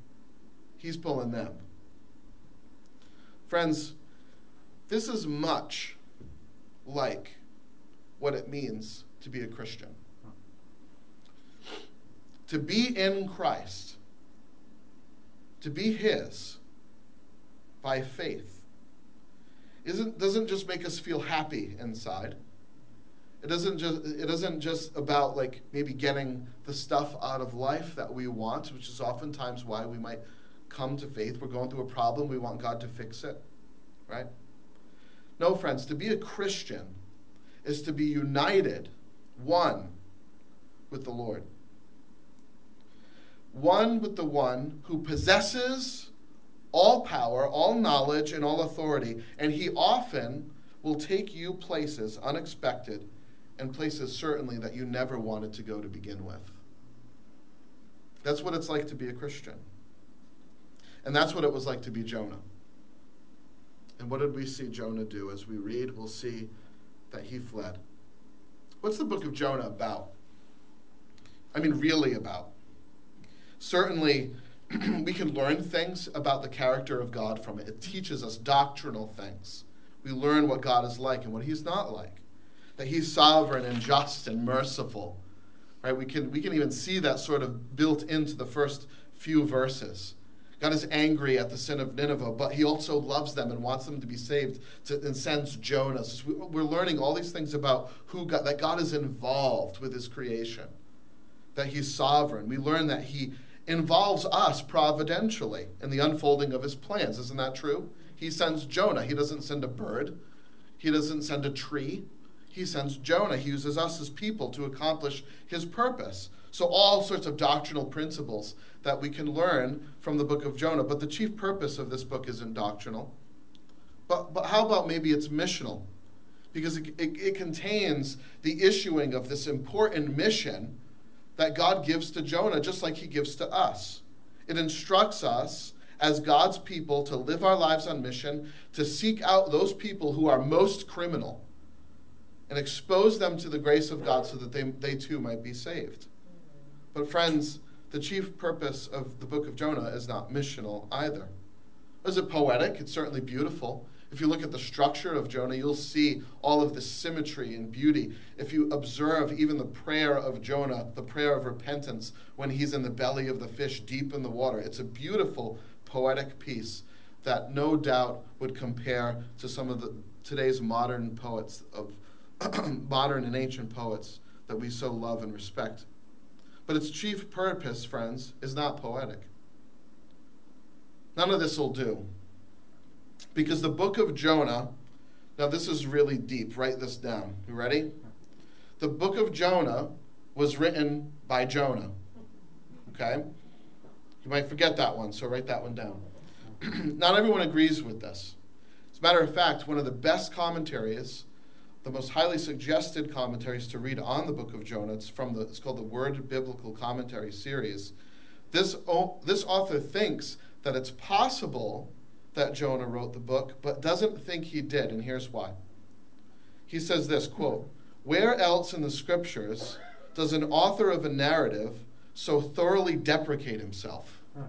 he's 0.78 0.98
pulling 0.98 1.32
them. 1.32 1.54
Friends, 3.48 3.94
this 4.90 5.08
is 5.08 5.28
much 5.28 5.96
like 6.86 7.36
what 8.20 8.34
it 8.34 8.48
means 8.48 9.04
to 9.22 9.30
be 9.30 9.42
a 9.42 9.48
Christian. 9.48 9.94
To 12.48 12.60
be 12.60 12.98
in 12.98 13.28
Christ, 13.28 13.98
to 15.62 15.70
be 15.70 15.92
His 15.92 16.58
by 17.82 18.02
faith, 18.02 18.62
isn't, 19.84 20.18
doesn't 20.18 20.48
just 20.48 20.68
make 20.68 20.86
us 20.86 20.98
feel 20.98 21.20
happy 21.20 21.76
inside. 21.80 22.36
It 23.44 23.48
doesn't 23.48 23.78
just 23.78 24.04
it 24.06 24.30
isn't 24.30 24.62
just 24.62 24.96
about 24.98 25.38
like 25.38 25.62
maybe 25.72 25.94
getting 25.94 26.48
the 26.66 26.74
stuff 26.74 27.16
out 27.22 27.40
of 27.40 27.54
life 27.54 27.96
that 27.96 28.12
we 28.12 28.28
want, 28.28 28.74
which 28.74 28.90
is 28.90 29.00
oftentimes 29.00 29.64
why 29.64 29.86
we 29.86 29.98
might 29.98 30.20
come 30.70 30.98
to 30.98 31.08
faith. 31.08 31.38
We're 31.40 31.48
going 31.48 31.70
through 31.70 31.84
a 31.84 31.86
problem. 31.86 32.28
We 32.28 32.40
want 32.40 32.62
God 32.62 32.82
to 32.82 32.88
fix 32.88 33.24
it, 33.24 33.42
right? 34.08 34.26
No, 35.40 35.56
friends, 35.56 35.86
to 35.88 35.96
be 35.96 36.10
a 36.10 36.18
Christian 36.18 36.96
is 37.64 37.82
to 37.84 37.94
be 37.94 38.06
united, 38.06 38.90
one 39.44 39.90
with 40.90 41.04
the 41.04 41.12
Lord. 41.12 41.44
One 43.54 44.02
with 44.02 44.16
the 44.16 44.26
one 44.26 44.82
who 44.84 45.02
possesses 45.02 46.10
all 46.72 47.02
power, 47.02 47.48
all 47.48 47.76
knowledge, 47.76 48.32
and 48.32 48.44
all 48.44 48.62
authority. 48.62 49.24
And 49.40 49.52
he 49.52 49.70
often 49.72 50.52
will 50.84 50.96
take 50.96 51.36
you 51.36 51.54
places 51.54 52.18
unexpected 52.20 53.08
and 53.60 53.74
places 53.74 54.16
certainly 54.16 54.58
that 54.60 54.76
you 54.76 54.86
never 54.86 55.18
wanted 55.18 55.54
to 55.54 55.64
go 55.64 55.82
to 55.82 55.88
begin 55.88 56.24
with. 56.24 56.52
That's 58.24 58.42
what 58.42 58.54
it's 58.54 58.70
like 58.70 58.88
to 58.88 58.96
be 58.96 59.10
a 59.10 59.14
Christian. 59.14 59.56
And 61.06 61.16
that's 61.16 61.34
what 61.34 61.44
it 61.44 61.52
was 61.52 61.66
like 61.66 61.82
to 61.84 61.92
be 61.92 62.04
Jonah. 62.04 62.40
And 64.00 64.10
what 64.10 64.20
did 64.20 64.36
we 64.36 64.46
see 64.46 64.68
Jonah 64.68 65.04
do? 65.04 65.32
As 65.32 65.48
we 65.48 65.58
read, 65.58 65.96
we'll 65.96 66.08
see 66.08 66.50
that 67.12 67.24
he 67.24 67.40
fled. 67.40 67.80
What's 68.82 68.98
the 68.98 69.06
book 69.06 69.26
of 69.26 69.34
Jonah 69.34 69.68
about? 69.68 70.10
I 71.56 71.60
mean, 71.60 71.80
really 71.80 72.14
about? 72.14 72.50
Certainly, 73.60 74.36
we 75.04 75.14
can 75.14 75.34
learn 75.34 75.64
things 75.64 76.10
about 76.14 76.42
the 76.42 76.50
character 76.50 77.00
of 77.00 77.12
God 77.12 77.44
from 77.44 77.60
it. 77.60 77.68
It 77.68 77.82
teaches 77.82 78.24
us 78.24 78.38
doctrinal 78.38 79.08
things. 79.18 79.64
We 80.04 80.12
learn 80.12 80.48
what 80.48 80.62
God 80.62 80.86
is 80.86 81.00
like 81.00 81.24
and 81.24 81.34
what 81.34 81.44
He's 81.44 81.64
not 81.64 81.92
like. 81.92 82.18
That 82.76 82.88
He's 82.88 83.12
sovereign 83.12 83.66
and 83.66 83.80
just 83.80 84.28
and 84.28 84.46
merciful. 84.46 85.18
Right? 85.84 85.96
We 85.96 86.06
can, 86.06 86.30
we 86.32 86.42
can 86.42 86.54
even 86.54 86.72
see 86.72 87.00
that 87.00 87.20
sort 87.20 87.42
of 87.42 87.76
built 87.76 88.04
into 88.04 88.36
the 88.36 88.46
first 88.46 88.88
few 89.16 89.46
verses. 89.46 90.14
God 90.60 90.74
is 90.74 90.88
angry 90.90 91.38
at 91.38 91.50
the 91.50 91.58
sin 91.58 91.80
of 91.80 91.94
Nineveh, 91.94 92.32
but 92.32 92.52
he 92.52 92.64
also 92.64 92.98
loves 92.98 93.36
them 93.36 93.52
and 93.52 93.62
wants 93.62 93.86
them 93.86 94.02
to 94.02 94.08
be 94.08 94.18
saved 94.18 94.60
to, 94.86 94.96
and 95.06 95.16
sends 95.16 95.56
Jonah. 95.58 96.04
So 96.04 96.48
we're 96.52 96.64
learning 96.64 96.98
all 96.98 97.14
these 97.14 97.32
things 97.32 97.54
about 97.54 97.92
who 98.08 98.26
God, 98.26 98.44
that 98.46 98.58
God 98.58 98.82
is 98.82 98.94
involved 98.94 99.80
with 99.80 99.94
his 99.94 100.08
creation, 100.08 100.68
that 101.54 101.68
he's 101.68 101.94
sovereign. 101.94 102.50
We 102.50 102.58
learn 102.58 102.88
that 102.88 103.04
he 103.04 103.34
involves 103.68 104.26
us 104.32 104.62
providentially 104.62 105.68
in 105.82 105.92
the 105.92 106.00
unfolding 106.00 106.54
of 106.54 106.64
his 106.64 106.74
plans. 106.74 107.20
Isn't 107.20 107.38
that 107.38 107.54
true? 107.54 107.90
He 108.16 108.32
sends 108.32 108.66
Jonah. 108.66 109.04
He 109.04 109.14
doesn't 109.14 109.44
send 109.44 109.64
a 109.64 109.68
bird, 109.68 110.18
he 110.78 110.90
doesn't 110.90 111.24
send 111.24 111.46
a 111.46 111.52
tree. 111.52 112.04
He 112.50 112.66
sends 112.66 112.98
Jonah. 112.98 113.38
He 113.38 113.52
uses 113.52 113.78
us 113.78 114.02
as 114.02 114.10
people 114.10 114.50
to 114.50 114.66
accomplish 114.66 115.24
his 115.46 115.64
purpose. 115.64 116.32
So, 116.50 116.66
all 116.66 117.04
sorts 117.04 117.28
of 117.28 117.38
doctrinal 117.38 117.86
principles 117.86 118.56
that 118.88 119.02
we 119.02 119.10
can 119.10 119.30
learn 119.30 119.86
from 120.00 120.18
the 120.18 120.24
book 120.24 120.46
of 120.46 120.56
Jonah. 120.56 120.84
But 120.84 121.02
the 121.02 121.08
chief 121.08 121.36
purpose 121.36 121.78
of 121.78 121.90
this 121.90 122.06
book 122.06 122.30
isn't 122.30 122.54
doctrinal. 122.54 123.14
But, 124.08 124.34
but 124.34 124.46
how 124.46 124.66
about 124.66 124.88
maybe 124.88 125.12
it's 125.12 125.28
missional? 125.28 125.82
Because 126.54 126.78
it, 126.78 126.88
it, 126.98 127.20
it 127.20 127.36
contains 127.36 128.16
the 128.44 128.64
issuing 128.64 129.14
of 129.14 129.28
this 129.28 129.48
important 129.48 130.16
mission 130.16 130.80
that 131.36 131.54
God 131.54 131.86
gives 131.86 132.12
to 132.12 132.22
Jonah, 132.22 132.62
just 132.62 132.82
like 132.82 132.96
he 132.96 133.08
gives 133.08 133.36
to 133.36 133.50
us. 133.52 134.04
It 134.48 134.58
instructs 134.58 135.22
us 135.22 135.74
as 136.00 136.22
God's 136.22 136.58
people 136.58 137.04
to 137.08 137.18
live 137.18 137.44
our 137.44 137.58
lives 137.58 137.88
on 137.88 138.02
mission, 138.02 138.54
to 138.72 138.86
seek 138.86 139.22
out 139.22 139.52
those 139.52 139.74
people 139.74 140.14
who 140.14 140.28
are 140.28 140.40
most 140.40 140.88
criminal 140.88 141.44
and 142.50 142.58
expose 142.58 143.20
them 143.20 143.38
to 143.40 143.50
the 143.50 143.60
grace 143.60 143.92
of 143.92 144.06
God 144.06 144.26
so 144.26 144.38
that 144.38 144.54
they, 144.54 144.64
they 144.64 144.96
too 144.96 145.20
might 145.20 145.44
be 145.44 145.54
saved. 145.54 146.06
But, 146.94 147.12
friends, 147.12 147.60
the 147.92 148.00
chief 148.00 148.38
purpose 148.38 148.88
of 148.88 149.20
the 149.20 149.26
book 149.26 149.48
of 149.48 149.56
Jonah 149.56 149.88
is 149.90 150.08
not 150.08 150.32
missional 150.32 150.88
either. 150.92 151.28
Is 152.06 152.18
it 152.18 152.30
poetic? 152.30 152.80
It's 152.80 152.92
certainly 152.92 153.22
beautiful. 153.22 153.86
If 154.12 154.22
you 154.22 154.28
look 154.28 154.44
at 154.44 154.52
the 154.52 154.60
structure 154.60 155.14
of 155.14 155.28
Jonah, 155.28 155.56
you'll 155.56 155.76
see 155.76 156.22
all 156.42 156.62
of 156.62 156.74
the 156.74 156.82
symmetry 156.82 157.56
and 157.56 157.72
beauty. 157.72 158.14
If 158.38 158.54
you 158.54 158.70
observe 158.72 159.38
even 159.38 159.58
the 159.58 159.66
prayer 159.66 160.18
of 160.18 160.42
Jonah, 160.42 160.88
the 160.96 161.02
prayer 161.02 161.36
of 161.36 161.46
repentance, 161.46 162.14
when 162.38 162.50
he's 162.50 162.74
in 162.74 162.82
the 162.82 162.90
belly 162.90 163.28
of 163.28 163.40
the 163.40 163.48
fish 163.48 163.82
deep 163.82 164.14
in 164.14 164.22
the 164.22 164.30
water, 164.30 164.60
it's 164.60 164.80
a 164.80 164.86
beautiful 164.86 165.60
poetic 165.84 166.40
piece 166.40 166.84
that 167.24 167.54
no 167.54 167.76
doubt 167.76 168.24
would 168.40 168.56
compare 168.56 169.22
to 169.40 169.50
some 169.50 169.70
of 169.70 169.82
the 169.82 169.94
today's 170.24 170.62
modern 170.62 171.16
poets 171.16 171.64
of 171.74 171.92
modern 172.90 173.26
and 173.26 173.36
ancient 173.36 173.74
poets 173.74 174.20
that 174.48 174.56
we 174.56 174.70
so 174.70 174.92
love 174.92 175.24
and 175.24 175.34
respect. 175.34 175.86
But 176.68 176.76
its 176.76 176.90
chief 176.90 177.32
purpose, 177.32 177.86
friends, 177.86 178.34
is 178.42 178.54
not 178.54 178.82
poetic. 178.82 179.22
None 181.16 181.32
of 181.32 181.40
this 181.40 181.58
will 181.58 181.72
do. 181.72 182.06
Because 183.34 183.62
the 183.62 183.70
book 183.70 183.98
of 183.98 184.14
Jonah, 184.14 184.68
now 185.40 185.48
this 185.48 185.68
is 185.68 185.88
really 185.88 186.18
deep. 186.18 186.58
Write 186.58 186.80
this 186.80 186.98
down. 186.98 187.36
You 187.48 187.56
ready? 187.56 187.92
The 188.80 188.90
book 188.90 189.18
of 189.18 189.32
Jonah 189.32 189.90
was 190.36 190.58
written 190.58 191.12
by 191.28 191.46
Jonah. 191.46 191.90
Okay? 192.94 193.24
You 194.24 194.30
might 194.30 194.50
forget 194.50 194.76
that 194.76 194.96
one, 194.96 195.14
so 195.14 195.26
write 195.28 195.48
that 195.48 195.64
one 195.64 195.74
down. 195.74 196.02
Not 196.98 197.18
everyone 197.18 197.42
agrees 197.42 197.82
with 197.82 198.02
this. 198.02 198.36
As 198.92 199.00
a 199.00 199.02
matter 199.02 199.20
of 199.20 199.34
fact, 199.34 199.68
one 199.68 199.78
of 199.78 199.86
the 199.86 199.92
best 199.92 200.34
commentaries, 200.34 201.24
the 201.88 201.94
most 201.94 202.10
highly 202.10 202.38
suggested 202.38 203.14
commentaries 203.14 203.66
to 203.66 203.80
read 203.80 203.98
on 203.98 204.28
the 204.28 204.34
book 204.34 204.54
of 204.54 204.66
Jonah, 204.66 204.92
it's 204.92 205.08
from 205.08 205.34
the 205.34 205.44
it's 205.44 205.58
called 205.58 205.78
the 205.78 205.84
Word 205.84 206.28
Biblical 206.28 206.74
Commentary 206.74 207.32
series. 207.32 207.94
This, 208.52 208.76
this 209.24 209.46
author 209.46 209.80
thinks 209.80 210.36
that 210.64 210.76
it's 210.76 210.92
possible 210.92 211.90
that 212.34 212.54
Jonah 212.54 212.86
wrote 212.86 213.14
the 213.14 213.20
book, 213.20 213.54
but 213.62 213.82
doesn't 213.82 214.20
think 214.26 214.44
he 214.44 214.60
did, 214.60 214.92
and 214.92 215.02
here's 215.02 215.30
why. 215.30 215.52
He 216.66 216.78
says 216.78 217.08
this 217.08 217.26
quote, 217.26 217.70
Where 218.04 218.36
else 218.36 218.74
in 218.74 218.82
the 218.82 218.92
scriptures 218.92 219.78
does 220.14 220.34
an 220.34 220.44
author 220.44 220.90
of 220.90 221.06
a 221.06 221.10
narrative 221.10 221.80
so 222.16 222.42
thoroughly 222.42 222.98
deprecate 222.98 223.62
himself? 223.62 224.10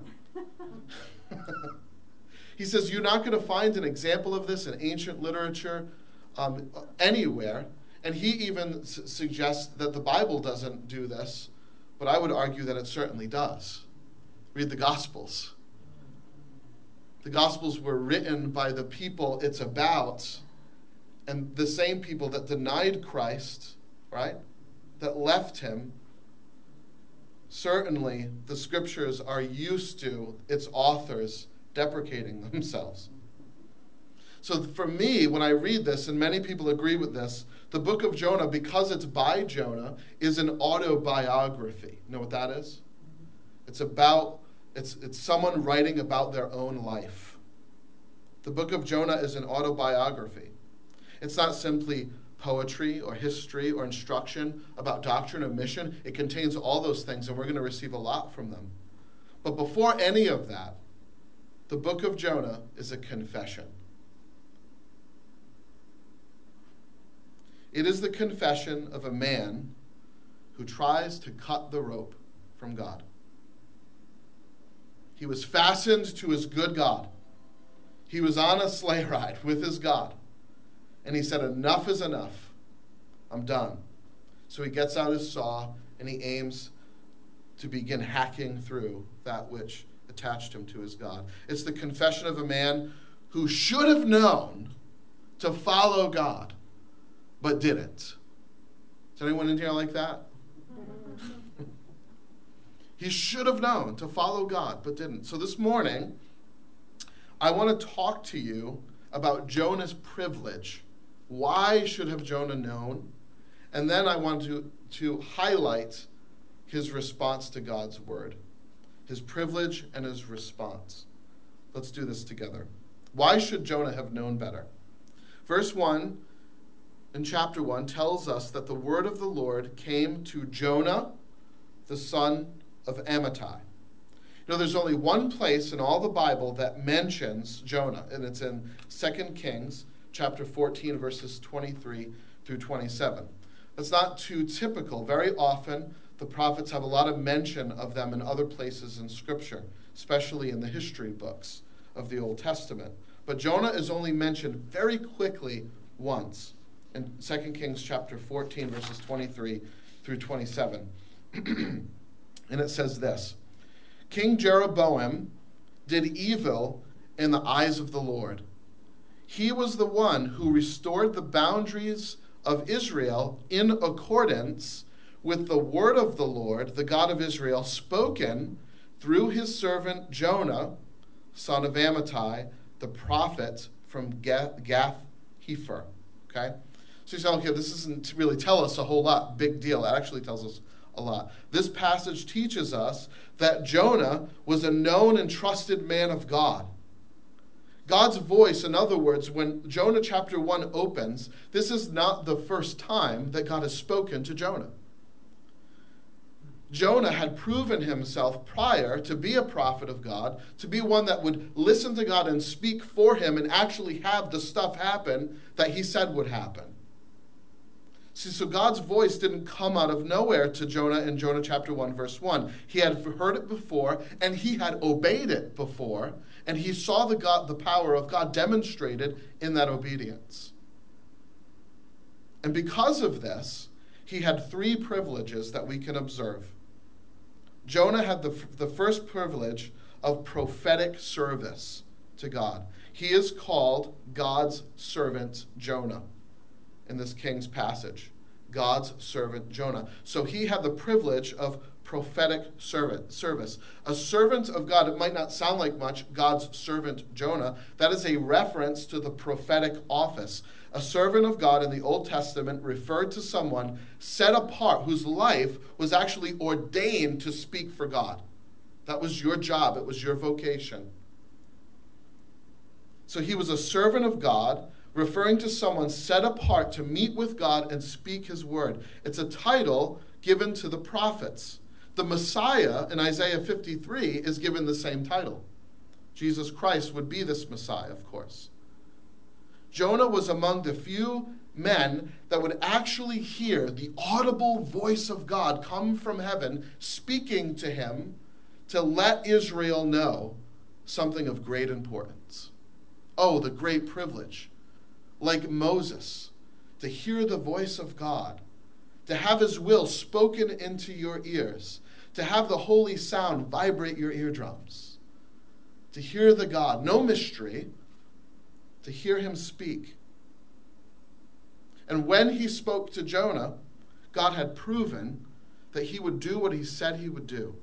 he 2.56 2.64
says, 2.64 2.90
You're 2.90 3.00
not 3.00 3.24
going 3.24 3.38
to 3.38 3.46
find 3.46 3.76
an 3.76 3.84
example 3.84 4.34
of 4.34 4.48
this 4.48 4.66
in 4.66 4.76
ancient 4.82 5.22
literature 5.22 5.86
um, 6.38 6.70
anywhere. 6.98 7.66
And 8.04 8.14
he 8.14 8.30
even 8.46 8.84
suggests 8.84 9.66
that 9.76 9.92
the 9.92 10.00
Bible 10.00 10.38
doesn't 10.38 10.88
do 10.88 11.06
this, 11.06 11.50
but 11.98 12.06
I 12.08 12.16
would 12.16 12.30
argue 12.30 12.62
that 12.64 12.76
it 12.76 12.86
certainly 12.86 13.26
does. 13.26 13.82
Read 14.54 14.70
the 14.70 14.76
Gospels. 14.76 15.54
The 17.24 17.30
Gospels 17.30 17.80
were 17.80 17.98
written 17.98 18.50
by 18.50 18.72
the 18.72 18.84
people 18.84 19.40
it's 19.42 19.60
about, 19.60 20.40
and 21.26 21.54
the 21.56 21.66
same 21.66 22.00
people 22.00 22.28
that 22.30 22.46
denied 22.46 23.04
Christ, 23.04 23.74
right? 24.10 24.36
That 25.00 25.18
left 25.18 25.58
him. 25.58 25.92
Certainly, 27.50 28.30
the 28.46 28.56
scriptures 28.56 29.20
are 29.20 29.42
used 29.42 29.98
to 30.00 30.36
its 30.48 30.68
authors 30.72 31.48
deprecating 31.74 32.40
themselves. 32.50 33.10
So, 34.40 34.62
for 34.62 34.86
me, 34.86 35.26
when 35.26 35.42
I 35.42 35.48
read 35.48 35.84
this, 35.84 36.08
and 36.08 36.18
many 36.18 36.40
people 36.40 36.70
agree 36.70 36.96
with 36.96 37.12
this, 37.12 37.44
the 37.70 37.78
book 37.78 38.02
of 38.02 38.14
Jonah, 38.14 38.46
because 38.46 38.90
it's 38.90 39.04
by 39.04 39.44
Jonah, 39.44 39.96
is 40.20 40.38
an 40.38 40.60
autobiography. 40.60 41.98
You 42.06 42.12
know 42.12 42.20
what 42.20 42.30
that 42.30 42.50
is? 42.50 42.80
It's 43.66 43.80
about 43.80 44.38
it's, 44.78 44.96
it's 45.02 45.18
someone 45.18 45.64
writing 45.64 45.98
about 45.98 46.32
their 46.32 46.52
own 46.52 46.84
life. 46.84 47.36
The 48.44 48.50
book 48.52 48.70
of 48.72 48.84
Jonah 48.84 49.16
is 49.16 49.34
an 49.34 49.44
autobiography. 49.44 50.50
It's 51.20 51.36
not 51.36 51.54
simply 51.56 52.08
poetry 52.38 53.00
or 53.00 53.12
history 53.12 53.72
or 53.72 53.84
instruction 53.84 54.62
about 54.76 55.02
doctrine 55.02 55.42
or 55.42 55.48
mission. 55.48 56.00
It 56.04 56.14
contains 56.14 56.54
all 56.54 56.80
those 56.80 57.02
things, 57.02 57.28
and 57.28 57.36
we're 57.36 57.44
going 57.44 57.56
to 57.56 57.60
receive 57.60 57.92
a 57.92 57.98
lot 57.98 58.32
from 58.32 58.50
them. 58.50 58.70
But 59.42 59.56
before 59.56 60.00
any 60.00 60.28
of 60.28 60.46
that, 60.48 60.76
the 61.66 61.76
book 61.76 62.04
of 62.04 62.16
Jonah 62.16 62.60
is 62.76 62.92
a 62.92 62.98
confession. 62.98 63.64
It 67.78 67.86
is 67.86 68.00
the 68.00 68.08
confession 68.08 68.88
of 68.90 69.04
a 69.04 69.12
man 69.12 69.72
who 70.54 70.64
tries 70.64 71.20
to 71.20 71.30
cut 71.30 71.70
the 71.70 71.80
rope 71.80 72.12
from 72.56 72.74
God. 72.74 73.04
He 75.14 75.26
was 75.26 75.44
fastened 75.44 76.16
to 76.16 76.30
his 76.30 76.44
good 76.44 76.74
God. 76.74 77.06
He 78.08 78.20
was 78.20 78.36
on 78.36 78.60
a 78.60 78.68
sleigh 78.68 79.04
ride 79.04 79.38
with 79.44 79.62
his 79.62 79.78
God. 79.78 80.14
And 81.04 81.14
he 81.14 81.22
said, 81.22 81.40
Enough 81.40 81.86
is 81.86 82.00
enough. 82.00 82.50
I'm 83.30 83.44
done. 83.44 83.78
So 84.48 84.64
he 84.64 84.70
gets 84.70 84.96
out 84.96 85.12
his 85.12 85.30
saw 85.30 85.68
and 86.00 86.08
he 86.08 86.20
aims 86.20 86.70
to 87.58 87.68
begin 87.68 88.00
hacking 88.00 88.60
through 88.60 89.06
that 89.22 89.48
which 89.48 89.86
attached 90.08 90.52
him 90.52 90.66
to 90.66 90.80
his 90.80 90.96
God. 90.96 91.26
It's 91.48 91.62
the 91.62 91.70
confession 91.70 92.26
of 92.26 92.38
a 92.38 92.44
man 92.44 92.92
who 93.28 93.46
should 93.46 93.86
have 93.86 94.08
known 94.08 94.68
to 95.38 95.52
follow 95.52 96.10
God, 96.10 96.54
but 97.40 97.60
didn't. 97.60 98.16
Is 99.14 99.22
anyone 99.22 99.48
in 99.48 99.58
here 99.58 99.70
like 99.70 99.92
that? 99.92 100.22
He 102.96 103.10
should 103.10 103.46
have 103.46 103.60
known 103.60 103.94
to 103.96 104.08
follow 104.08 104.44
God, 104.44 104.80
but 104.82 104.96
didn't. 104.96 105.24
So 105.24 105.36
this 105.36 105.56
morning, 105.56 106.18
I 107.40 107.52
want 107.52 107.78
to 107.78 107.86
talk 107.86 108.24
to 108.24 108.38
you 108.38 108.82
about 109.12 109.46
Jonah's 109.46 109.92
privilege. 109.92 110.82
Why 111.28 111.84
should 111.84 112.08
have 112.08 112.24
Jonah 112.24 112.56
known? 112.56 113.08
And 113.72 113.88
then 113.88 114.08
I 114.08 114.16
want 114.16 114.42
to, 114.46 114.68
to 114.92 115.20
highlight 115.20 116.04
his 116.66 116.90
response 116.90 117.48
to 117.50 117.60
God's 117.60 118.00
word, 118.00 118.34
his 119.06 119.20
privilege 119.20 119.86
and 119.94 120.04
his 120.04 120.24
response. 120.24 121.06
Let's 121.74 121.92
do 121.92 122.04
this 122.04 122.24
together. 122.24 122.66
Why 123.12 123.38
should 123.38 123.64
Jonah 123.64 123.92
have 123.92 124.12
known 124.12 124.36
better? 124.38 124.66
Verse 125.46 125.74
1 125.74 126.18
in 127.18 127.24
chapter 127.24 127.64
1 127.64 127.84
tells 127.84 128.28
us 128.28 128.52
that 128.52 128.64
the 128.64 128.74
word 128.74 129.04
of 129.04 129.18
the 129.18 129.26
Lord 129.26 129.74
came 129.74 130.22
to 130.22 130.46
Jonah, 130.46 131.10
the 131.88 131.96
son 131.96 132.46
of 132.86 133.04
Amittai. 133.06 133.58
You 133.58 134.52
know, 134.52 134.56
there's 134.56 134.76
only 134.76 134.94
one 134.94 135.28
place 135.28 135.72
in 135.72 135.80
all 135.80 135.98
the 135.98 136.08
Bible 136.08 136.52
that 136.52 136.86
mentions 136.86 137.60
Jonah, 137.62 138.04
and 138.12 138.24
it's 138.24 138.40
in 138.40 138.70
2 138.88 139.10
Kings 139.34 139.86
chapter 140.12 140.44
14, 140.44 140.96
verses 140.96 141.40
23 141.40 142.12
through 142.44 142.58
27. 142.58 143.26
That's 143.74 143.90
not 143.90 144.16
too 144.16 144.44
typical. 144.44 145.04
Very 145.04 145.34
often, 145.34 145.92
the 146.18 146.26
prophets 146.26 146.70
have 146.70 146.84
a 146.84 146.86
lot 146.86 147.08
of 147.08 147.18
mention 147.18 147.72
of 147.72 147.94
them 147.94 148.14
in 148.14 148.22
other 148.22 148.44
places 148.44 148.98
in 149.00 149.08
Scripture, 149.08 149.64
especially 149.92 150.50
in 150.50 150.60
the 150.60 150.68
history 150.68 151.10
books 151.10 151.62
of 151.96 152.10
the 152.10 152.20
Old 152.20 152.38
Testament. 152.38 152.92
But 153.26 153.38
Jonah 153.38 153.70
is 153.70 153.90
only 153.90 154.12
mentioned 154.12 154.54
very 154.54 154.98
quickly 154.98 155.66
once 155.98 156.54
in 156.94 157.12
2 157.20 157.52
Kings 157.52 157.82
chapter 157.82 158.18
14, 158.18 158.70
verses 158.70 158.98
23 158.98 159.60
through 160.04 160.16
27. 160.16 160.88
and 161.34 161.90
it 162.50 162.68
says 162.68 162.98
this 162.98 163.34
King 164.10 164.36
Jeroboam 164.36 165.30
did 165.86 166.16
evil 166.16 166.82
in 167.18 167.30
the 167.30 167.42
eyes 167.42 167.78
of 167.78 167.92
the 167.92 168.00
Lord. 168.00 168.42
He 169.26 169.52
was 169.52 169.76
the 169.76 169.86
one 169.86 170.24
who 170.24 170.52
restored 170.52 171.12
the 171.12 171.22
boundaries 171.22 172.16
of 172.44 172.68
Israel 172.70 173.38
in 173.50 173.70
accordance 173.70 174.84
with 175.22 175.48
the 175.48 175.58
word 175.58 175.98
of 175.98 176.16
the 176.16 176.26
Lord, 176.26 176.76
the 176.76 176.84
God 176.84 177.10
of 177.10 177.20
Israel, 177.20 177.64
spoken 177.64 178.58
through 179.00 179.30
his 179.30 179.56
servant 179.56 180.10
Jonah, 180.10 180.76
son 181.34 181.64
of 181.64 181.74
Amittai, 181.74 182.48
the 182.78 182.88
prophet 182.88 183.68
from 183.88 184.20
Gath 184.20 184.96
Hepher. 185.46 185.84
Okay? 186.30 186.54
So 187.08 187.16
you 187.16 187.22
say, 187.22 187.28
okay, 187.30 187.52
this 187.52 187.70
doesn't 187.70 188.12
really 188.18 188.36
tell 188.36 188.62
us 188.62 188.76
a 188.76 188.84
whole 188.84 189.02
lot. 189.02 189.38
Big 189.38 189.60
deal. 189.60 189.82
It 189.86 189.96
actually 189.96 190.20
tells 190.20 190.44
us 190.44 190.60
a 190.94 191.00
lot. 191.00 191.32
This 191.50 191.66
passage 191.66 192.30
teaches 192.30 192.74
us 192.74 193.08
that 193.38 193.64
Jonah 193.64 194.28
was 194.44 194.64
a 194.64 194.70
known 194.70 195.16
and 195.16 195.30
trusted 195.30 195.88
man 195.88 196.10
of 196.10 196.26
God. 196.26 196.66
God's 197.86 198.18
voice, 198.18 198.64
in 198.64 198.74
other 198.74 198.98
words, 198.98 199.30
when 199.30 199.66
Jonah 199.70 200.02
chapter 200.02 200.38
1 200.38 200.68
opens, 200.74 201.30
this 201.50 201.70
is 201.70 201.90
not 201.90 202.26
the 202.26 202.36
first 202.36 202.78
time 202.78 203.30
that 203.30 203.48
God 203.48 203.62
has 203.62 203.74
spoken 203.74 204.22
to 204.24 204.34
Jonah. 204.34 204.68
Jonah 206.70 207.10
had 207.10 207.38
proven 207.38 207.80
himself 207.80 208.44
prior 208.44 209.00
to 209.00 209.16
be 209.16 209.36
a 209.36 209.42
prophet 209.42 209.88
of 209.88 210.02
God, 210.02 210.42
to 210.58 210.68
be 210.68 210.82
one 210.82 211.06
that 211.06 211.22
would 211.22 211.52
listen 211.54 211.94
to 211.94 212.04
God 212.04 212.28
and 212.28 212.42
speak 212.42 212.84
for 212.84 213.14
him 213.14 213.38
and 213.38 213.50
actually 213.50 214.00
have 214.00 214.30
the 214.30 214.38
stuff 214.38 214.76
happen 214.76 215.40
that 215.56 215.70
he 215.70 215.82
said 215.82 216.14
would 216.14 216.26
happen. 216.26 216.64
See, 218.18 218.30
so 218.30 218.46
God's 218.46 218.80
voice 218.80 219.16
didn't 219.16 219.46
come 219.46 219.76
out 219.76 219.90
of 219.90 220.04
nowhere 220.04 220.50
to 220.50 220.66
Jonah 220.66 221.02
in 221.02 221.16
Jonah 221.16 221.40
chapter 221.40 221.72
1, 221.72 221.94
verse 221.94 222.20
1. 222.20 222.52
He 222.66 222.80
had 222.80 223.04
heard 223.04 223.36
it 223.36 223.48
before 223.48 224.02
and 224.20 224.34
he 224.34 224.56
had 224.58 224.82
obeyed 224.82 225.30
it 225.30 225.54
before, 225.54 226.14
and 226.48 226.58
he 226.58 226.72
saw 226.72 227.06
the, 227.06 227.14
God, 227.14 227.46
the 227.46 227.54
power 227.54 227.94
of 227.94 228.10
God 228.10 228.32
demonstrated 228.32 229.20
in 229.40 229.54
that 229.54 229.68
obedience. 229.68 230.52
And 232.42 232.52
because 232.52 233.02
of 233.02 233.22
this, 233.22 233.68
he 234.04 234.20
had 234.20 234.50
three 234.50 234.74
privileges 234.74 235.52
that 235.52 235.64
we 235.64 235.78
can 235.78 235.94
observe. 235.94 236.44
Jonah 237.66 238.02
had 238.02 238.20
the, 238.20 238.30
the 238.56 238.66
first 238.66 239.06
privilege 239.06 239.70
of 240.02 240.24
prophetic 240.24 240.98
service 240.98 241.84
to 242.16 242.28
God. 242.28 242.66
He 242.92 243.10
is 243.10 243.30
called 243.30 243.94
God's 244.12 244.64
servant 244.74 245.46
Jonah 245.56 246.02
in 246.88 246.96
this 246.96 247.12
king's 247.12 247.46
passage. 247.46 248.10
God's 248.50 248.94
servant 248.98 249.50
Jonah. 249.50 249.88
So 250.04 250.24
he 250.24 250.46
had 250.46 250.62
the 250.62 250.70
privilege 250.70 251.34
of 251.34 251.60
prophetic 251.84 252.42
servant 252.58 253.12
service. 253.12 253.58
A 253.86 253.94
servant 253.94 254.50
of 254.50 254.68
God, 254.68 254.88
it 254.88 254.98
might 254.98 255.14
not 255.14 255.32
sound 255.32 255.58
like 255.58 255.76
much, 255.78 256.10
God's 256.12 256.54
servant 256.56 257.14
Jonah. 257.14 257.56
That 257.78 257.92
is 257.92 258.04
a 258.04 258.16
reference 258.16 258.84
to 258.86 259.00
the 259.00 259.10
prophetic 259.10 259.74
office. 259.88 260.42
A 260.72 260.82
servant 260.82 261.24
of 261.24 261.38
God 261.38 261.62
in 261.62 261.70
the 261.70 261.80
Old 261.80 262.06
Testament 262.06 262.62
referred 262.62 263.10
to 263.12 263.22
someone 263.22 263.78
set 263.98 264.34
apart 264.34 264.82
whose 264.82 265.06
life 265.06 265.56
was 265.78 265.94
actually 265.94 266.34
ordained 266.40 267.22
to 267.22 267.32
speak 267.32 267.72
for 267.72 267.86
God. 267.86 268.20
That 268.84 269.00
was 269.00 269.22
your 269.22 269.36
job, 269.36 269.76
it 269.76 269.86
was 269.86 270.02
your 270.02 270.14
vocation. 270.14 270.90
So 273.06 273.20
he 273.20 273.34
was 273.34 273.48
a 273.48 273.56
servant 273.56 274.04
of 274.04 274.20
God 274.20 274.70
referring 274.98 275.38
to 275.38 275.48
someone 275.48 275.88
set 275.88 276.24
apart 276.24 276.72
to 276.72 276.82
meet 276.82 277.14
with 277.14 277.38
God 277.38 277.70
and 277.70 277.82
speak 277.82 278.26
his 278.26 278.44
word. 278.44 278.82
It's 279.04 279.18
a 279.18 279.28
title 279.28 280.00
given 280.20 280.52
to 280.54 280.68
the 280.68 280.78
prophets. 280.78 281.60
The 281.94 282.04
Messiah 282.04 282.86
in 282.90 282.98
Isaiah 282.98 283.40
53 283.40 284.08
is 284.08 284.38
given 284.38 284.66
the 284.66 284.74
same 284.74 285.06
title. 285.06 285.44
Jesus 286.14 286.50
Christ 286.50 286.94
would 286.94 287.08
be 287.08 287.22
this 287.22 287.48
Messiah, 287.48 287.92
of 287.92 288.04
course. 288.04 288.50
Jonah 289.70 290.08
was 290.08 290.28
among 290.28 290.62
the 290.62 290.74
few 290.74 291.28
men 291.54 292.12
that 292.28 292.42
would 292.42 292.58
actually 292.60 293.18
hear 293.18 293.70
the 293.70 293.90
audible 293.96 294.64
voice 294.64 295.10
of 295.10 295.26
God 295.26 295.62
come 295.64 295.96
from 295.96 296.18
heaven 296.18 296.68
speaking 296.78 297.54
to 297.56 297.70
him 297.70 298.14
to 298.68 298.82
let 298.82 299.26
Israel 299.26 299.84
know 299.84 300.34
something 300.86 301.28
of 301.28 301.44
great 301.44 301.70
importance. 301.70 302.50
Oh, 303.16 303.38
the 303.38 303.50
great 303.50 303.86
privilege 303.86 304.50
like 305.20 305.50
Moses, 305.50 306.30
to 306.80 306.88
hear 306.88 307.24
the 307.24 307.36
voice 307.36 307.78
of 307.78 307.96
God, 307.96 308.40
to 309.06 309.14
have 309.14 309.40
his 309.40 309.58
will 309.58 309.86
spoken 309.86 310.50
into 310.50 310.92
your 310.92 311.20
ears, 311.24 311.80
to 312.14 312.22
have 312.22 312.48
the 312.48 312.58
holy 312.58 312.96
sound 312.96 313.46
vibrate 313.48 313.96
your 313.98 314.12
eardrums, 314.12 314.98
to 315.92 316.00
hear 316.00 316.34
the 316.34 316.46
God, 316.46 316.84
no 316.84 317.02
mystery, 317.02 317.68
to 318.82 318.90
hear 318.90 319.18
him 319.18 319.34
speak. 319.34 319.96
And 321.88 322.06
when 322.06 322.30
he 322.30 322.48
spoke 322.48 322.92
to 322.92 323.02
Jonah, 323.02 323.54
God 324.12 324.34
had 324.34 324.54
proven 324.54 325.24
that 325.72 325.84
he 325.84 325.98
would 325.98 326.20
do 326.20 326.38
what 326.38 326.52
he 326.52 326.64
said 326.64 326.96
he 326.96 327.08
would 327.08 327.26
do. 327.26 327.54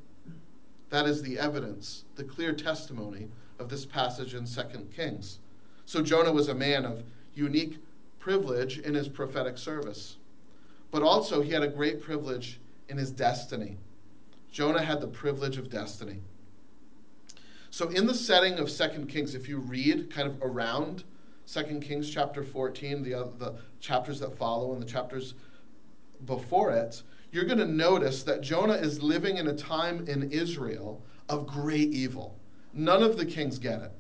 That 0.90 1.08
is 1.08 1.22
the 1.22 1.40
evidence, 1.40 2.06
the 2.16 2.24
clear 2.24 2.54
testimony 2.54 3.28
of 3.60 3.70
this 3.70 3.86
passage 3.86 4.34
in 4.34 4.46
2 4.46 4.62
Kings. 4.96 5.40
So 5.86 6.02
Jonah 6.02 6.32
was 6.32 6.48
a 6.48 6.56
man 6.56 6.86
of 6.86 7.04
unique 7.36 7.78
privilege 8.20 8.80
in 8.80 8.94
his 8.94 9.08
prophetic 9.08 9.58
service. 9.58 10.18
But 10.92 11.04
also, 11.04 11.42
he 11.42 11.52
had 11.52 11.64
a 11.64 11.68
great 11.68 12.02
privilege 12.02 12.60
in 12.90 12.98
his 12.98 13.12
destiny. 13.12 13.78
Jonah 14.52 14.82
had 14.82 15.02
the 15.02 15.08
privilege 15.08 15.58
of 15.58 15.70
destiny. 15.70 16.22
So, 17.70 17.90
in 17.90 18.08
the 18.08 18.14
setting 18.14 18.58
of 18.58 18.72
Second 18.72 19.08
Kings, 19.08 19.36
if 19.36 19.50
you 19.50 19.58
read 19.58 20.10
kind 20.10 20.30
of 20.30 20.42
around 20.42 21.04
Second 21.46 21.82
Kings 21.82 22.10
chapter 22.10 22.44
14, 22.44 23.04
the, 23.04 23.14
uh, 23.14 23.28
the 23.38 23.56
chapters 23.80 24.20
that 24.22 24.38
follow 24.38 24.74
and 24.74 24.82
the 24.82 24.86
chapters 24.86 25.34
before 26.26 26.72
it, 26.72 27.04
you're 27.32 27.44
going 27.44 27.60
to 27.60 27.66
notice 27.66 28.24
that 28.24 28.42
Jonah 28.42 28.74
is 28.74 29.04
living 29.04 29.38
in 29.38 29.48
a 29.48 29.54
time 29.54 30.08
in 30.08 30.32
Israel 30.32 31.02
of 31.28 31.46
great 31.46 31.90
evil. 31.90 32.38
None 32.74 33.04
of 33.04 33.18
the 33.18 33.26
kings 33.26 33.60
get 33.60 33.82
it. 33.82 33.92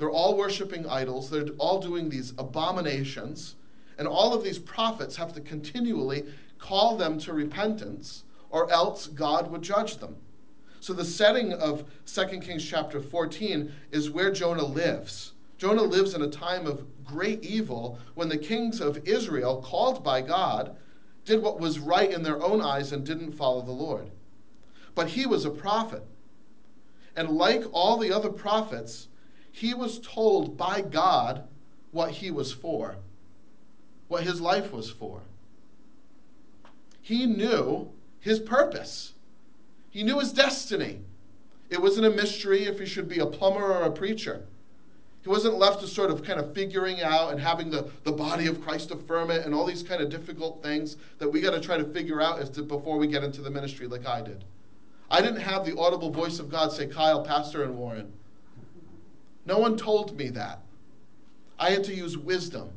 They're 0.00 0.10
all 0.10 0.34
worshiping 0.34 0.88
idols. 0.88 1.28
They're 1.28 1.48
all 1.58 1.78
doing 1.78 2.08
these 2.08 2.32
abominations. 2.38 3.56
And 3.98 4.08
all 4.08 4.32
of 4.32 4.42
these 4.42 4.58
prophets 4.58 5.14
have 5.16 5.34
to 5.34 5.42
continually 5.42 6.24
call 6.58 6.96
them 6.96 7.18
to 7.18 7.34
repentance, 7.34 8.24
or 8.48 8.72
else 8.72 9.08
God 9.08 9.50
would 9.50 9.60
judge 9.60 9.98
them. 9.98 10.16
So 10.80 10.94
the 10.94 11.04
setting 11.04 11.52
of 11.52 11.84
2 12.06 12.40
Kings 12.40 12.64
chapter 12.64 12.98
14 12.98 13.70
is 13.90 14.08
where 14.08 14.32
Jonah 14.32 14.64
lives. 14.64 15.32
Jonah 15.58 15.82
lives 15.82 16.14
in 16.14 16.22
a 16.22 16.30
time 16.30 16.66
of 16.66 16.86
great 17.04 17.44
evil 17.44 17.98
when 18.14 18.30
the 18.30 18.38
kings 18.38 18.80
of 18.80 19.06
Israel, 19.06 19.60
called 19.60 20.02
by 20.02 20.22
God, 20.22 20.76
did 21.26 21.42
what 21.42 21.60
was 21.60 21.78
right 21.78 22.10
in 22.10 22.22
their 22.22 22.42
own 22.42 22.62
eyes 22.62 22.92
and 22.92 23.04
didn't 23.04 23.32
follow 23.32 23.60
the 23.60 23.70
Lord. 23.70 24.10
But 24.94 25.08
he 25.08 25.26
was 25.26 25.44
a 25.44 25.50
prophet. 25.50 26.02
And 27.16 27.28
like 27.28 27.64
all 27.72 27.98
the 27.98 28.12
other 28.12 28.30
prophets, 28.30 29.08
he 29.60 29.74
was 29.74 29.98
told 29.98 30.56
by 30.56 30.80
God 30.80 31.46
what 31.90 32.12
he 32.12 32.30
was 32.30 32.50
for, 32.50 32.96
what 34.08 34.22
his 34.22 34.40
life 34.40 34.72
was 34.72 34.90
for. 34.90 35.20
He 37.02 37.26
knew 37.26 37.90
his 38.20 38.40
purpose. 38.40 39.12
He 39.90 40.02
knew 40.02 40.18
his 40.18 40.32
destiny. 40.32 41.00
It 41.68 41.78
wasn't 41.78 42.06
a 42.06 42.10
mystery 42.10 42.64
if 42.64 42.78
he 42.78 42.86
should 42.86 43.06
be 43.06 43.18
a 43.18 43.26
plumber 43.26 43.62
or 43.62 43.82
a 43.82 43.90
preacher. 43.90 44.46
He 45.20 45.28
wasn't 45.28 45.58
left 45.58 45.80
to 45.82 45.86
sort 45.86 46.10
of 46.10 46.24
kind 46.24 46.40
of 46.40 46.54
figuring 46.54 47.02
out 47.02 47.30
and 47.30 47.38
having 47.38 47.70
the, 47.70 47.90
the 48.04 48.12
body 48.12 48.46
of 48.46 48.62
Christ 48.62 48.90
affirm 48.92 49.30
it 49.30 49.44
and 49.44 49.54
all 49.54 49.66
these 49.66 49.82
kind 49.82 50.00
of 50.00 50.08
difficult 50.08 50.62
things 50.62 50.96
that 51.18 51.28
we 51.28 51.42
got 51.42 51.50
to 51.50 51.60
try 51.60 51.76
to 51.76 51.84
figure 51.84 52.22
out 52.22 52.38
as 52.38 52.48
to, 52.50 52.62
before 52.62 52.96
we 52.96 53.06
get 53.06 53.22
into 53.22 53.42
the 53.42 53.50
ministry 53.50 53.86
like 53.86 54.06
I 54.06 54.22
did. 54.22 54.42
I 55.10 55.20
didn't 55.20 55.42
have 55.42 55.66
the 55.66 55.76
audible 55.76 56.08
voice 56.08 56.38
of 56.38 56.50
God 56.50 56.72
say, 56.72 56.86
Kyle, 56.86 57.22
Pastor, 57.22 57.62
and 57.62 57.76
Warren. 57.76 58.10
No 59.46 59.58
one 59.58 59.76
told 59.76 60.16
me 60.16 60.28
that. 60.30 60.60
I 61.58 61.70
had 61.70 61.84
to 61.84 61.94
use 61.94 62.16
wisdom. 62.16 62.70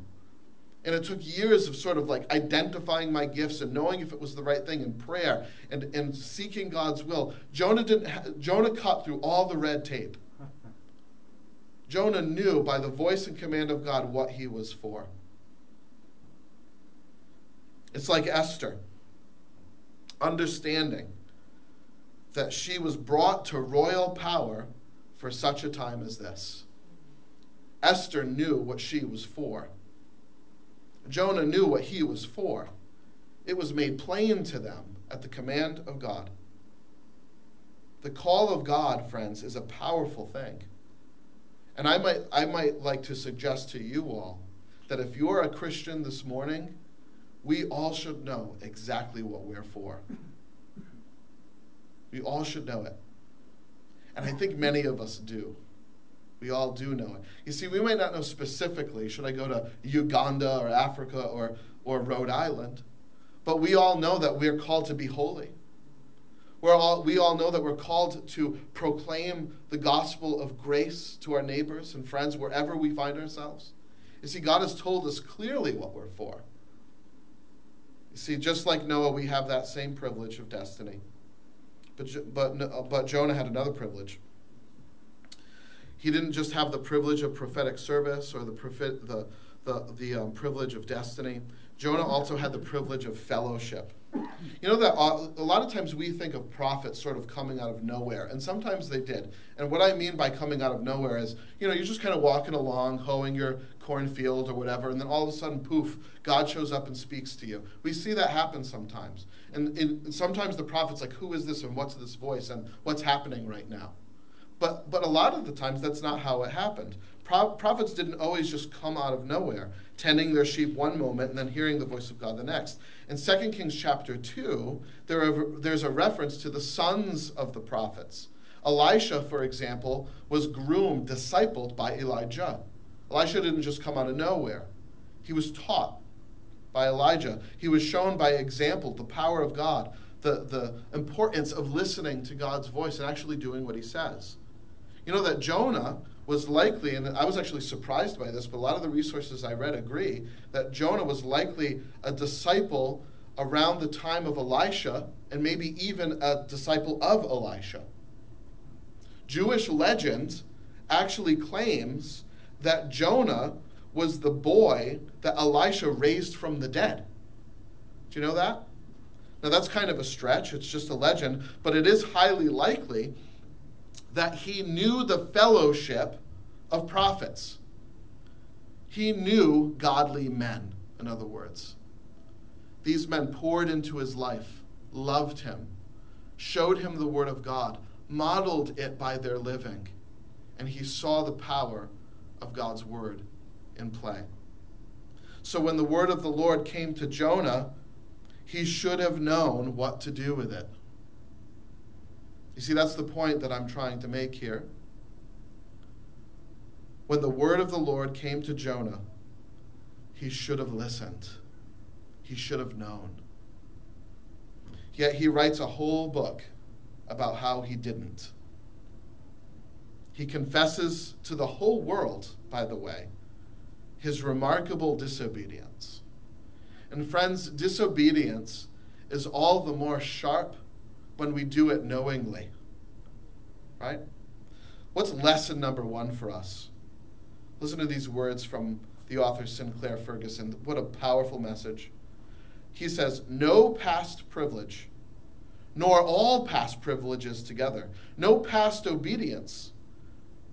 And 0.84 0.94
it 0.94 1.04
took 1.04 1.18
years 1.20 1.66
of 1.66 1.76
sort 1.76 1.96
of 1.96 2.08
like 2.08 2.30
identifying 2.30 3.10
my 3.10 3.24
gifts 3.24 3.62
and 3.62 3.72
knowing 3.72 4.00
if 4.00 4.12
it 4.12 4.20
was 4.20 4.34
the 4.34 4.42
right 4.42 4.64
thing 4.66 4.82
in 4.82 4.92
prayer 4.92 5.46
and, 5.70 5.84
and 5.94 6.14
seeking 6.14 6.68
God's 6.68 7.02
will. 7.02 7.34
Jonah 7.52 7.82
didn't 7.82 8.40
Jonah 8.40 8.74
cut 8.74 9.04
through 9.04 9.20
all 9.20 9.46
the 9.46 9.56
red 9.56 9.84
tape. 9.84 10.18
Jonah 11.88 12.22
knew 12.22 12.62
by 12.62 12.78
the 12.78 12.88
voice 12.88 13.26
and 13.26 13.38
command 13.38 13.70
of 13.70 13.84
God 13.84 14.12
what 14.12 14.30
he 14.30 14.46
was 14.46 14.72
for. 14.72 15.06
It's 17.94 18.08
like 18.08 18.26
Esther, 18.26 18.76
understanding 20.20 21.06
that 22.32 22.52
she 22.52 22.78
was 22.78 22.96
brought 22.96 23.44
to 23.46 23.60
royal 23.60 24.10
power 24.10 24.66
for 25.16 25.30
such 25.30 25.64
a 25.64 25.68
time 25.68 26.02
as 26.02 26.18
this. 26.18 26.64
Esther 27.82 28.24
knew 28.24 28.56
what 28.56 28.80
she 28.80 29.04
was 29.04 29.24
for. 29.24 29.68
Jonah 31.08 31.44
knew 31.44 31.66
what 31.66 31.82
he 31.82 32.02
was 32.02 32.24
for. 32.24 32.68
It 33.46 33.56
was 33.56 33.74
made 33.74 33.98
plain 33.98 34.42
to 34.44 34.58
them 34.58 34.96
at 35.10 35.22
the 35.22 35.28
command 35.28 35.82
of 35.86 35.98
God. 35.98 36.30
The 38.02 38.10
call 38.10 38.50
of 38.50 38.64
God, 38.64 39.10
friends, 39.10 39.42
is 39.42 39.56
a 39.56 39.62
powerful 39.62 40.26
thing. 40.26 40.62
And 41.76 41.88
I 41.88 41.98
might, 41.98 42.20
I 42.32 42.44
might 42.44 42.80
like 42.80 43.02
to 43.04 43.16
suggest 43.16 43.70
to 43.70 43.82
you 43.82 44.04
all 44.04 44.38
that 44.88 45.00
if 45.00 45.16
you're 45.16 45.42
a 45.42 45.48
Christian 45.48 46.02
this 46.02 46.24
morning, 46.24 46.74
we 47.42 47.64
all 47.66 47.92
should 47.92 48.24
know 48.24 48.56
exactly 48.62 49.22
what 49.22 49.42
we're 49.42 49.62
for. 49.62 49.98
We 52.12 52.20
all 52.20 52.44
should 52.44 52.66
know 52.66 52.84
it. 52.84 52.96
And 54.16 54.24
I 54.26 54.32
think 54.32 54.56
many 54.56 54.82
of 54.82 55.00
us 55.00 55.18
do. 55.18 55.56
We 56.40 56.50
all 56.50 56.72
do 56.72 56.94
know 56.94 57.14
it. 57.14 57.22
You 57.46 57.52
see, 57.52 57.68
we 57.68 57.80
might 57.80 57.96
not 57.96 58.12
know 58.12 58.20
specifically, 58.20 59.08
should 59.08 59.24
I 59.24 59.32
go 59.32 59.48
to 59.48 59.70
Uganda 59.82 60.58
or 60.58 60.68
Africa 60.68 61.22
or, 61.22 61.56
or 61.84 62.00
Rhode 62.00 62.30
Island? 62.30 62.82
But 63.44 63.60
we 63.60 63.74
all 63.74 63.98
know 63.98 64.18
that 64.18 64.38
we're 64.38 64.58
called 64.58 64.86
to 64.86 64.94
be 64.94 65.06
holy. 65.06 65.50
We're 66.60 66.74
all, 66.74 67.02
we 67.02 67.18
all 67.18 67.36
know 67.36 67.50
that 67.50 67.62
we're 67.62 67.76
called 67.76 68.26
to 68.28 68.58
proclaim 68.72 69.54
the 69.68 69.76
gospel 69.76 70.40
of 70.40 70.58
grace 70.58 71.18
to 71.20 71.34
our 71.34 71.42
neighbors 71.42 71.94
and 71.94 72.08
friends 72.08 72.36
wherever 72.36 72.76
we 72.76 72.90
find 72.94 73.18
ourselves. 73.18 73.72
You 74.22 74.28
see, 74.28 74.40
God 74.40 74.62
has 74.62 74.74
told 74.74 75.06
us 75.06 75.20
clearly 75.20 75.72
what 75.72 75.92
we're 75.92 76.08
for. 76.16 76.42
You 78.12 78.16
see, 78.16 78.36
just 78.36 78.64
like 78.64 78.84
Noah, 78.84 79.12
we 79.12 79.26
have 79.26 79.48
that 79.48 79.66
same 79.66 79.94
privilege 79.94 80.38
of 80.38 80.48
destiny. 80.48 81.00
But, 81.96 82.34
but, 82.34 82.88
but 82.88 83.06
Jonah 83.06 83.34
had 83.34 83.46
another 83.46 83.72
privilege. 83.72 84.18
He 85.96 86.10
didn't 86.10 86.32
just 86.32 86.52
have 86.52 86.70
the 86.72 86.78
privilege 86.78 87.22
of 87.22 87.34
prophetic 87.34 87.78
service 87.78 88.34
or 88.34 88.44
the, 88.44 88.52
prophet, 88.52 89.06
the, 89.06 89.26
the, 89.64 89.86
the 89.96 90.14
um, 90.14 90.32
privilege 90.32 90.74
of 90.74 90.86
destiny. 90.86 91.40
Jonah 91.78 92.06
also 92.06 92.36
had 92.36 92.52
the 92.52 92.58
privilege 92.58 93.04
of 93.04 93.18
fellowship. 93.18 93.92
You 94.14 94.68
know 94.68 94.76
that 94.76 94.94
uh, 94.94 95.28
a 95.36 95.42
lot 95.42 95.62
of 95.62 95.72
times 95.72 95.94
we 95.94 96.10
think 96.10 96.34
of 96.34 96.50
prophets 96.50 97.02
sort 97.02 97.16
of 97.16 97.26
coming 97.26 97.60
out 97.60 97.70
of 97.70 97.82
nowhere, 97.82 98.26
and 98.26 98.42
sometimes 98.42 98.88
they 98.88 99.00
did. 99.00 99.32
And 99.58 99.70
what 99.70 99.82
I 99.82 99.92
mean 99.94 100.16
by 100.16 100.30
coming 100.30 100.62
out 100.62 100.72
of 100.72 100.82
nowhere 100.82 101.18
is, 101.18 101.36
you 101.60 101.68
know, 101.68 101.74
you're 101.74 101.84
just 101.84 102.00
kind 102.00 102.14
of 102.14 102.22
walking 102.22 102.54
along, 102.54 102.98
hoeing 102.98 103.34
your 103.34 103.58
cornfield 103.80 104.48
or 104.48 104.54
whatever, 104.54 104.90
and 104.90 105.00
then 105.00 105.08
all 105.08 105.22
of 105.22 105.28
a 105.28 105.32
sudden, 105.36 105.60
poof, 105.60 105.98
God 106.22 106.48
shows 106.48 106.72
up 106.72 106.86
and 106.86 106.96
speaks 106.96 107.36
to 107.36 107.46
you. 107.46 107.62
We 107.82 107.92
see 107.92 108.14
that 108.14 108.30
happen 108.30 108.64
sometimes. 108.64 109.26
And, 109.52 109.76
and 109.78 110.14
sometimes 110.14 110.56
the 110.56 110.64
prophet's 110.64 111.00
like, 111.00 111.12
who 111.12 111.34
is 111.34 111.44
this 111.44 111.62
and 111.62 111.76
what's 111.76 111.94
this 111.94 112.14
voice 112.14 112.50
and 112.50 112.66
what's 112.84 113.02
happening 113.02 113.46
right 113.46 113.68
now? 113.68 113.92
But, 114.64 114.90
but 114.90 115.04
a 115.04 115.06
lot 115.06 115.34
of 115.34 115.44
the 115.44 115.52
times, 115.52 115.82
that's 115.82 116.00
not 116.00 116.20
how 116.20 116.42
it 116.42 116.50
happened. 116.50 116.96
Pro- 117.22 117.50
prophets 117.50 117.92
didn't 117.92 118.18
always 118.18 118.50
just 118.50 118.72
come 118.72 118.96
out 118.96 119.12
of 119.12 119.26
nowhere, 119.26 119.70
tending 119.98 120.32
their 120.32 120.46
sheep 120.46 120.74
one 120.74 120.98
moment 120.98 121.28
and 121.28 121.38
then 121.38 121.48
hearing 121.48 121.78
the 121.78 121.84
voice 121.84 122.10
of 122.10 122.18
God 122.18 122.38
the 122.38 122.44
next. 122.44 122.78
In 123.10 123.18
2 123.18 123.50
Kings 123.50 123.76
chapter 123.76 124.16
2, 124.16 124.80
there 125.06 125.20
are, 125.20 125.60
there's 125.60 125.82
a 125.82 125.90
reference 125.90 126.38
to 126.38 126.48
the 126.48 126.62
sons 126.62 127.28
of 127.32 127.52
the 127.52 127.60
prophets. 127.60 128.28
Elisha, 128.64 129.24
for 129.24 129.44
example, 129.44 130.08
was 130.30 130.46
groomed, 130.46 131.06
discipled 131.06 131.76
by 131.76 131.98
Elijah. 131.98 132.58
Elisha 133.10 133.42
didn't 133.42 133.60
just 133.60 133.82
come 133.82 133.98
out 133.98 134.08
of 134.08 134.16
nowhere, 134.16 134.64
he 135.24 135.34
was 135.34 135.52
taught 135.52 135.98
by 136.72 136.88
Elijah. 136.88 137.38
He 137.58 137.68
was 137.68 137.82
shown 137.82 138.16
by 138.16 138.30
example 138.30 138.94
the 138.94 139.04
power 139.04 139.42
of 139.42 139.52
God, 139.52 139.92
the, 140.22 140.46
the 140.48 140.80
importance 140.94 141.52
of 141.52 141.74
listening 141.74 142.24
to 142.24 142.34
God's 142.34 142.68
voice 142.68 142.98
and 142.98 143.06
actually 143.06 143.36
doing 143.36 143.66
what 143.66 143.76
he 143.76 143.82
says. 143.82 144.36
You 145.06 145.12
know 145.12 145.22
that 145.22 145.40
Jonah 145.40 145.98
was 146.26 146.48
likely, 146.48 146.94
and 146.94 147.06
I 147.08 147.24
was 147.24 147.36
actually 147.36 147.60
surprised 147.60 148.18
by 148.18 148.30
this, 148.30 148.46
but 148.46 148.56
a 148.56 148.58
lot 148.58 148.76
of 148.76 148.82
the 148.82 148.88
resources 148.88 149.44
I 149.44 149.52
read 149.52 149.74
agree 149.74 150.26
that 150.52 150.72
Jonah 150.72 151.04
was 151.04 151.22
likely 151.22 151.82
a 152.02 152.12
disciple 152.12 153.04
around 153.36 153.80
the 153.80 153.88
time 153.88 154.26
of 154.26 154.38
Elisha 154.38 155.08
and 155.30 155.42
maybe 155.42 155.74
even 155.84 156.18
a 156.22 156.44
disciple 156.48 156.98
of 157.02 157.24
Elisha. 157.24 157.82
Jewish 159.26 159.68
legend 159.68 160.42
actually 160.88 161.36
claims 161.36 162.24
that 162.60 162.88
Jonah 162.88 163.54
was 163.92 164.20
the 164.20 164.30
boy 164.30 165.00
that 165.20 165.36
Elisha 165.36 165.90
raised 165.90 166.36
from 166.36 166.60
the 166.60 166.68
dead. 166.68 167.06
Do 168.10 168.20
you 168.20 168.26
know 168.26 168.34
that? 168.34 168.62
Now, 169.42 169.50
that's 169.50 169.68
kind 169.68 169.90
of 169.90 169.98
a 169.98 170.04
stretch, 170.04 170.54
it's 170.54 170.66
just 170.66 170.88
a 170.88 170.94
legend, 170.94 171.42
but 171.62 171.76
it 171.76 171.86
is 171.86 172.02
highly 172.02 172.48
likely 172.48 173.12
that 174.14 174.34
he 174.34 174.62
knew 174.62 175.04
the 175.04 175.26
fellowship 175.26 176.20
of 176.70 176.88
prophets. 176.88 177.58
He 178.88 179.12
knew 179.12 179.74
godly 179.76 180.28
men, 180.28 180.72
in 181.00 181.08
other 181.08 181.26
words. 181.26 181.74
These 182.84 183.08
men 183.08 183.28
poured 183.28 183.68
into 183.68 183.96
his 183.96 184.14
life, 184.14 184.62
loved 184.92 185.40
him, 185.40 185.66
showed 186.36 186.78
him 186.78 186.96
the 186.96 187.06
word 187.06 187.28
of 187.28 187.42
God, 187.42 187.78
modeled 188.08 188.78
it 188.78 188.98
by 188.98 189.18
their 189.18 189.38
living, 189.38 189.88
and 190.58 190.68
he 190.68 190.84
saw 190.84 191.24
the 191.24 191.32
power 191.32 191.88
of 192.40 192.52
God's 192.52 192.84
word 192.84 193.22
in 193.76 193.90
play. 193.90 194.22
So 195.42 195.60
when 195.60 195.76
the 195.76 195.84
word 195.84 196.10
of 196.10 196.22
the 196.22 196.30
Lord 196.30 196.64
came 196.64 196.94
to 196.94 197.06
Jonah, 197.06 197.70
he 198.44 198.64
should 198.64 199.00
have 199.00 199.20
known 199.20 199.74
what 199.74 200.00
to 200.02 200.10
do 200.10 200.34
with 200.34 200.52
it. 200.52 200.68
You 202.54 202.62
see, 202.62 202.74
that's 202.74 202.94
the 202.94 203.02
point 203.02 203.40
that 203.40 203.52
I'm 203.52 203.66
trying 203.66 203.98
to 204.00 204.08
make 204.08 204.34
here. 204.34 204.64
When 207.06 207.20
the 207.20 207.28
word 207.28 207.60
of 207.60 207.70
the 207.70 207.78
Lord 207.78 208.14
came 208.14 208.42
to 208.42 208.54
Jonah, 208.54 209.00
he 210.14 210.30
should 210.30 210.58
have 210.58 210.72
listened. 210.72 211.28
He 212.22 212.34
should 212.34 212.60
have 212.60 212.78
known. 212.78 213.10
Yet 214.94 215.14
he 215.14 215.28
writes 215.28 215.58
a 215.58 215.66
whole 215.66 216.08
book 216.08 216.42
about 217.08 217.36
how 217.36 217.60
he 217.60 217.76
didn't. 217.76 218.30
He 220.12 220.24
confesses 220.24 221.14
to 221.24 221.34
the 221.34 221.46
whole 221.46 221.82
world, 221.82 222.28
by 222.48 222.64
the 222.64 222.76
way, 222.76 223.08
his 223.98 224.22
remarkable 224.22 224.96
disobedience. 224.96 226.02
And 226.92 227.10
friends, 227.10 227.50
disobedience 227.50 228.68
is 229.10 229.26
all 229.26 229.60
the 229.60 229.72
more 229.72 229.98
sharp 229.98 230.54
when 231.16 231.32
we 231.32 231.44
do 231.44 231.70
it 231.70 231.84
knowingly. 231.84 232.48
Right? 233.78 234.00
What's 234.92 235.12
lesson 235.12 235.60
number 235.60 235.84
one 235.84 236.14
for 236.14 236.30
us? 236.30 236.68
Listen 237.60 237.78
to 237.78 237.86
these 237.86 238.08
words 238.08 238.44
from 238.44 238.80
the 239.08 239.18
author 239.18 239.46
Sinclair 239.46 239.96
Ferguson. 239.96 240.54
What 240.64 240.78
a 240.78 240.82
powerful 240.82 241.38
message. 241.38 241.90
He 242.72 242.88
says, 242.88 243.22
No 243.28 243.70
past 243.70 244.28
privilege, 244.30 244.88
nor 245.74 246.00
all 246.00 246.46
past 246.46 246.80
privileges 246.80 247.42
together, 247.42 247.88
no 248.16 248.38
past 248.38 248.86
obedience, 248.86 249.72